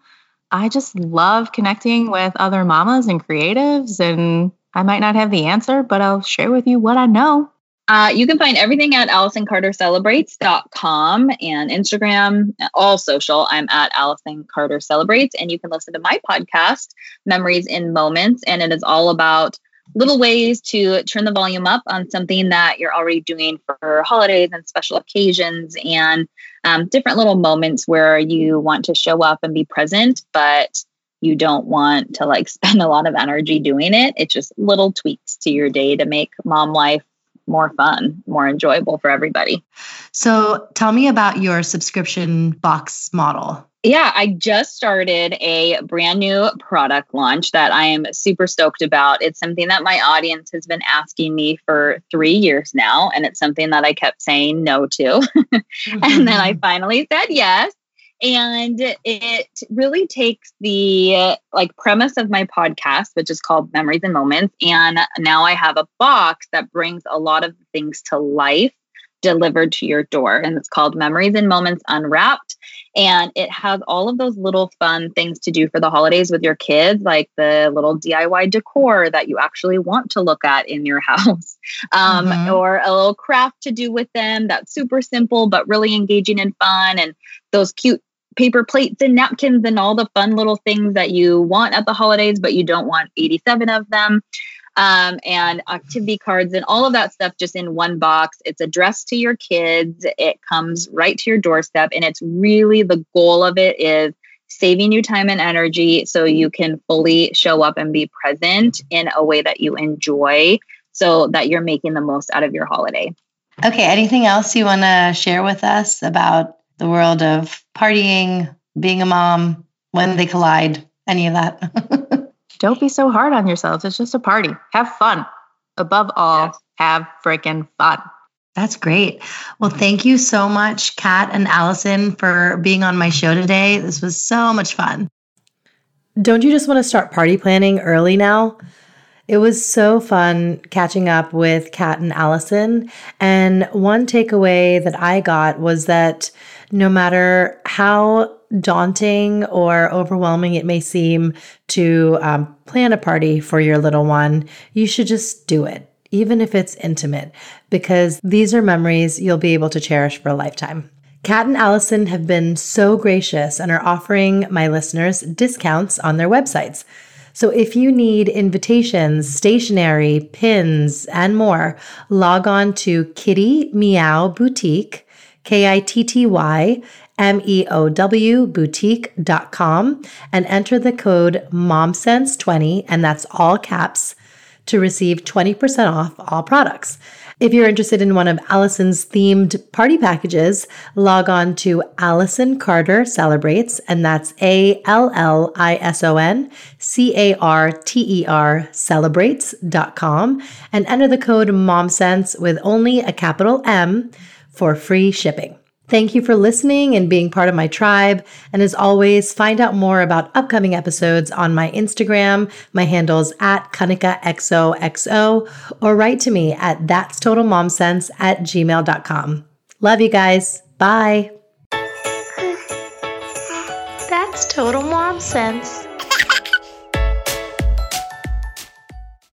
I 0.53 0.69
just 0.69 0.97
love 0.97 1.51
connecting 1.51 2.13
with 2.13 2.35
other 2.37 2.65
mamas 2.65 3.09
and 3.09 3.27
creatives, 3.27 3.99
and 3.99 4.53
I 4.75 4.85
might 4.85 5.01
not 5.01 5.17
have 5.17 5.33
the 5.33 5.47
answer, 5.47 5.83
but 5.83 6.01
I'll 6.01 6.23
share 6.23 6.53
with 6.53 6.69
you 6.69 6.79
what 6.79 6.97
I 6.97 7.07
know. 7.07 7.51
Uh, 7.89 8.13
you 8.15 8.29
can 8.29 8.39
find 8.39 8.57
everything 8.57 8.95
at 8.95 9.09
AllisonCarterCelebrates.com 9.09 11.31
and 11.41 11.71
Instagram, 11.71 12.55
all 12.75 12.97
social. 12.97 13.49
I'm 13.51 13.69
at 13.71 13.91
Allison 13.97 14.47
Carter 14.53 14.79
Celebrates, 14.79 15.35
and 15.35 15.51
you 15.51 15.59
can 15.59 15.71
listen 15.71 15.95
to 15.95 16.01
my 16.01 16.21
podcast, 16.29 16.91
Memories 17.25 17.67
and 17.67 17.93
Moments, 17.93 18.45
and 18.47 18.63
it 18.63 18.73
is 18.73 18.85
all 18.85 19.11
about 19.11 19.59
little 19.95 20.19
ways 20.19 20.61
to 20.61 21.03
turn 21.05 21.25
the 21.25 21.33
volume 21.33 21.67
up 21.67 21.83
on 21.87 22.11
something 22.11 22.51
that 22.51 22.79
you're 22.79 22.95
already 22.95 23.21
doing 23.21 23.59
for 23.67 24.03
holidays 24.03 24.51
and 24.53 24.67
special 24.67 24.97
occasions 24.97 25.77
and 25.85 26.29
um, 26.65 26.89
different 26.89 27.19
little 27.19 27.37
moments 27.37 27.87
where 27.87 28.19
you 28.19 28.59
want 28.59 28.87
to 28.87 28.95
show 28.95 29.23
up 29.23 29.41
and 29.43 29.55
be 29.55 29.65
present, 29.65 30.23
but 30.33 30.85
you 31.21 31.37
don't 31.37 31.67
want 31.67 32.17
to 32.17 32.27
like 32.27 32.49
spend 32.49 32.83
a 32.83 32.89
lot 32.89 33.07
of 33.07 33.15
energy 33.15 33.59
doing 33.59 33.95
it. 33.95 34.15
It's 34.17 34.35
just 34.35 34.53
little 34.57 34.93
tweaks 34.93 35.37
to 35.39 35.51
your 35.51 35.71
day 35.71 35.97
to 35.97 36.05
make 36.05 36.33
mom 36.45 36.73
life 36.73 37.03
more 37.47 37.73
fun, 37.77 38.23
more 38.27 38.49
enjoyable 38.49 38.99
for 38.99 39.09
everybody. 39.09 39.65
So 40.11 40.69
tell 40.75 40.91
me 40.91 41.09
about 41.09 41.41
your 41.41 41.63
subscription 41.63 42.51
box 42.51 43.11
model. 43.13 43.69
Yeah, 43.87 44.11
I 44.17 44.27
just 44.27 44.75
started 44.75 45.37
a 45.41 45.81
brand 45.83 46.19
new 46.19 46.51
product 46.59 47.15
launch 47.15 47.53
that 47.53 47.71
I 47.71 47.85
am 47.85 48.13
super 48.13 48.49
stoked 48.49 48.83
about. 48.83 49.23
It's 49.23 49.39
something 49.39 49.69
that 49.69 49.85
my 49.85 50.01
audience 50.01 50.51
has 50.53 50.67
been 50.67 50.83
asking 50.83 51.33
me 51.33 51.59
for 51.67 52.03
three 52.11 52.33
years 52.33 52.73
now, 52.75 53.11
and 53.15 53.25
it's 53.25 53.39
something 53.39 53.71
that 53.71 53.85
I 53.85 53.93
kept 53.93 54.23
saying 54.23 54.65
no 54.65 54.87
to. 54.87 55.05
mm-hmm. 55.05 55.99
And 56.03 56.27
then 56.27 56.41
I 56.41 56.55
finally 56.61 57.07
said 57.13 57.27
yes. 57.29 57.73
And 58.21 58.81
it 59.05 59.49
really 59.71 60.09
takes 60.09 60.53
the 60.61 61.37
like 61.53 61.77
premise 61.77 62.17
of 62.17 62.29
my 62.29 62.43
podcast, 62.45 63.11
which 63.15 63.31
is 63.31 63.41
called 63.41 63.73
Memories 63.73 64.01
and 64.03 64.13
Moments. 64.13 64.57
And 64.63 64.99
now 65.21 65.45
I 65.45 65.53
have 65.53 65.77
a 65.77 65.87
box 66.01 66.49
that 66.51 66.73
brings 66.73 67.05
a 67.09 67.21
lot 67.21 67.45
of 67.45 67.55
things 67.73 68.03
to 68.07 68.19
life 68.19 68.73
delivered 69.23 69.73
to 69.73 69.87
your 69.87 70.05
door. 70.05 70.37
And 70.39 70.57
it's 70.57 70.69
called 70.69 70.95
Memories 70.95 71.35
and 71.35 71.49
Moments 71.49 71.83
Unwrapped. 71.89 72.56
And 72.97 73.31
it 73.35 73.51
has 73.51 73.81
all 73.87 74.09
of 74.09 74.17
those 74.17 74.37
little 74.39 74.73
fun 74.79 75.11
things 75.13 75.39
to 75.41 75.51
do 75.51 75.69
for 75.69 75.81
the 75.81 75.91
holidays 75.91 76.31
with 76.31 76.43
your 76.43 76.57
kids, 76.57 77.03
like 77.03 77.31
the 77.37 77.71
little 77.73 77.99
DIY 77.99 78.51
decor 78.51 79.11
that 79.11 79.29
you 79.29 79.39
actually 79.39 79.79
want 79.79 80.11
to 80.13 80.23
look 80.23 80.45
at 80.45 80.69
in 80.69 80.87
your 80.87 81.01
house, 81.07 81.59
um, 81.93 82.27
mm-hmm. 82.27 82.53
or 82.53 82.79
a 82.79 82.91
little 82.91 83.15
craft 83.15 83.63
to 83.63 83.71
do 83.71 83.93
with 83.93 84.09
them 84.15 84.49
that's 84.49 84.73
super 84.73 85.03
simple 85.03 85.49
but 85.49 85.69
really 85.69 85.95
engaging 85.95 86.41
and 86.41 86.57
fun. 86.57 86.99
And 86.99 87.15
those 87.53 87.73
cute 87.73 88.03
paper 88.37 88.65
plates 88.65 89.03
and 89.03 89.15
napkins 89.15 89.63
and 89.65 89.79
all 89.79 89.95
the 89.95 90.09
fun 90.15 90.37
little 90.37 90.57
things 90.57 90.95
that 90.95 91.11
you 91.11 91.41
want 91.41 91.75
at 91.75 91.87
the 91.87 91.93
holidays, 91.93 92.39
but 92.41 92.55
you 92.55 92.65
don't 92.65 92.87
want 92.87 93.11
87 93.17 93.69
of 93.69 93.89
them 93.91 94.23
um, 94.77 95.19
and 95.25 95.63
activity 95.69 96.19
cards 96.19 96.53
and 96.53 96.65
all 96.69 96.85
of 96.85 96.93
that 96.93 97.13
stuff 97.13 97.35
just 97.39 97.57
in 97.57 97.75
one 97.75 97.99
box. 97.99 98.39
It's 98.45 98.61
addressed 98.61 99.09
to 99.09 99.17
your 99.17 99.37
kids. 99.37 100.05
It 100.19 100.41
comes 100.43 100.89
right 100.93 101.17
to 101.19 101.31
your 101.31 101.39
doorstep. 101.39 101.91
And 101.95 102.05
it's 102.05 102.21
really 102.23 102.83
the 102.83 103.05
goal 103.15 103.43
of 103.43 103.57
it 103.59 103.81
is 103.81 104.15
saving 104.49 104.93
you 104.93 105.03
time 105.03 105.29
and 105.29 105.41
energy 105.41 106.05
so 106.05 106.25
you 106.25 106.51
can 106.51 106.81
fully 106.87 107.33
show 107.35 107.63
up 107.63 107.79
and 107.79 107.93
be 107.93 108.11
present 108.23 108.81
in 108.91 109.09
a 109.17 109.25
way 109.25 109.43
that 109.43 109.61
you 109.61 109.77
enjoy 109.77 110.59
so 110.93 111.27
that 111.29 111.49
you're 111.49 111.61
making 111.61 111.95
the 111.95 112.01
most 112.01 112.31
out 112.33 112.43
of 112.43 112.55
your 112.55 112.67
holiday. 112.67 113.15
Okay. 113.65 113.85
Anything 113.85 114.27
else 114.27 114.55
you 114.55 114.67
want 114.67 114.83
to 114.83 115.13
share 115.15 115.43
with 115.43 115.65
us 115.65 116.03
about 116.03 116.57
the 116.79 116.89
world 116.89 117.23
of 117.23 117.63
partying, 117.75 118.55
being 118.79 119.01
a 119.01 119.07
mom, 119.07 119.65
when 119.93 120.19
they 120.19 120.27
collide, 120.27 120.87
any 121.07 121.27
of 121.27 121.35
that? 121.35 122.06
Don't 122.59 122.81
be 122.81 122.89
so 122.89 123.11
hard 123.11 123.33
on 123.33 123.47
yourselves. 123.47 123.85
It's 123.85 123.97
just 123.97 124.15
a 124.15 124.19
party. 124.19 124.51
Have 124.73 124.89
fun. 124.97 125.27
Above 125.77 126.11
all, 126.17 126.47
yes. 126.47 126.59
have 126.77 127.09
freaking 127.25 127.69
fun. 127.79 128.01
That's 128.55 128.77
great. 128.77 129.23
Well, 129.59 129.69
thank 129.69 130.07
you 130.07 130.17
so 130.17 130.49
much, 130.49 130.97
Kat 130.97 131.29
and 131.33 131.47
Allison, 131.47 132.13
for 132.13 132.57
being 132.57 132.83
on 132.83 132.97
my 132.97 133.11
show 133.11 133.35
today. 133.35 133.79
This 133.79 134.01
was 134.01 134.17
so 134.17 134.55
much 134.55 134.75
fun. 134.75 135.11
Don't 136.21 136.43
you 136.43 136.51
just 136.51 136.67
want 136.67 136.79
to 136.79 136.85
start 136.85 137.13
party 137.13 137.37
planning 137.37 137.81
early 137.81 138.17
now? 138.17 138.57
It 139.29 139.39
was 139.39 139.65
so 139.65 140.01
fun 140.01 140.61
catching 140.71 141.09
up 141.09 141.35
with 141.35 141.73
Kat 141.73 141.99
and 141.99 142.13
Allison. 142.13 142.91
And 143.21 143.69
one 143.73 144.07
takeaway 144.07 144.83
that 144.83 144.99
I 144.99 145.21
got 145.21 145.59
was 145.61 145.87
that 145.87 146.31
no 146.71 146.89
matter 146.89 147.61
how 147.67 148.36
daunting 148.61 149.45
or 149.47 149.93
overwhelming 149.93 150.55
it 150.55 150.65
may 150.65 150.81
seem 150.81 151.35
to 151.69 152.19
um, 152.21 152.55
plan 152.67 152.93
a 152.93 152.97
party 152.97 153.41
for 153.41 153.61
your 153.61 153.79
little 153.79 154.05
one, 154.05 154.49
you 154.73 154.87
should 154.87 155.07
just 155.07 155.47
do 155.47 155.65
it 155.65 155.91
even 156.11 156.41
if 156.41 156.55
it's 156.55 156.77
intimate, 156.77 157.33
because 157.71 158.21
these 158.23 158.55
are 158.55 158.63
memories 158.63 159.21
you'll 159.21 159.39
be 159.39 159.55
able 159.55 159.71
to 159.71 159.81
cherish 159.81 160.19
for 160.19 160.31
a 160.31 160.35
lifetime. 160.35 160.91
Kat 161.23 161.47
and 161.47 161.57
Allison 161.57 162.07
have 162.07 162.27
been 162.27 162.57
so 162.57 162.97
gracious 162.97 163.59
and 163.59 163.71
are 163.71 163.85
offering 163.85 164.47
my 164.51 164.69
listeners 164.69 165.21
discounts 165.21 165.99
on 165.99 166.17
their 166.17 166.29
websites. 166.29 166.85
So 167.33 167.51
if 167.51 167.77
you 167.77 167.93
need 167.93 168.29
invitations, 168.29 169.29
stationery, 169.29 170.31
pins, 170.33 171.05
and 171.07 171.37
more, 171.37 171.77
log 172.09 172.47
on 172.47 172.73
to 172.75 173.07
Kitty 173.15 173.71
Meow 173.75 174.29
Boutique, 174.29 175.07
K 175.45 175.71
I 175.71 175.81
T 175.81 176.03
T 176.05 176.27
Y 176.27 176.83
M 177.19 177.41
E 177.45 177.67
O 177.71 177.89
W 177.89 178.47
boutique.com, 178.47 180.03
and 180.33 180.47
enter 180.47 180.79
the 180.79 180.93
code 180.93 181.47
MOMSENSE20, 181.51 182.85
and 182.89 183.05
that's 183.05 183.27
all 183.31 183.59
caps 183.59 184.15
to 184.67 184.81
receive 184.81 185.25
20% 185.25 185.93
off 185.93 186.15
all 186.19 186.43
products. 186.43 186.99
If 187.39 187.53
you're 187.53 187.69
interested 187.69 188.01
in 188.01 188.15
one 188.15 188.29
of 188.29 188.39
Allison's 188.49 189.05
themed 189.05 189.71
party 189.73 189.99
packages, 189.99 190.67
log 190.95 191.29
on 191.29 191.55
to 191.57 191.83
Allison 191.99 192.59
Carter 192.59 193.05
Celebrates, 193.05 193.79
and 193.89 194.03
that's 194.03 194.33
A 194.41 194.83
L 194.87 195.13
L 195.15 195.53
I 195.55 195.77
S 195.77 196.03
O 196.03 196.17
N 196.17 196.51
C 196.79 197.15
A 197.15 197.35
R 197.37 197.73
T 197.73 198.23
E 198.23 198.27
R 198.27 198.67
celebrates.com 198.73 200.43
and 200.73 200.87
enter 200.87 201.09
the 201.09 201.19
code 201.19 201.49
MOMSENSE 201.49 202.41
with 202.41 202.59
only 202.63 203.01
a 203.01 203.13
capital 203.13 203.61
M 203.67 204.11
for 204.49 204.75
free 204.75 205.11
shipping. 205.11 205.59
Thank 205.89 206.15
you 206.15 206.23
for 206.23 206.35
listening 206.35 206.97
and 206.97 207.09
being 207.09 207.31
part 207.31 207.49
of 207.49 207.55
my 207.55 207.69
tribe. 207.69 208.27
And 208.53 208.61
as 208.61 208.75
always, 208.75 209.33
find 209.33 209.61
out 209.61 209.75
more 209.75 210.01
about 210.01 210.31
upcoming 210.35 210.75
episodes 210.75 211.31
on 211.31 211.55
my 211.55 211.71
Instagram. 211.71 212.51
My 212.73 212.85
handle's 212.85 213.33
at 213.41 213.73
KanikaXOXO 213.73 215.49
or 215.81 215.97
write 215.97 216.21
to 216.21 216.31
me 216.31 216.53
at 216.55 216.87
that's 216.87 217.21
total 217.21 217.45
mom 217.45 217.69
sense 217.69 218.11
at 218.19 218.41
gmail.com. 218.41 219.45
Love 219.81 220.01
you 220.01 220.09
guys. 220.09 220.63
Bye. 220.79 221.31
That's 224.09 224.47
total 224.53 224.83
mom 224.83 225.21
sense. 225.21 225.87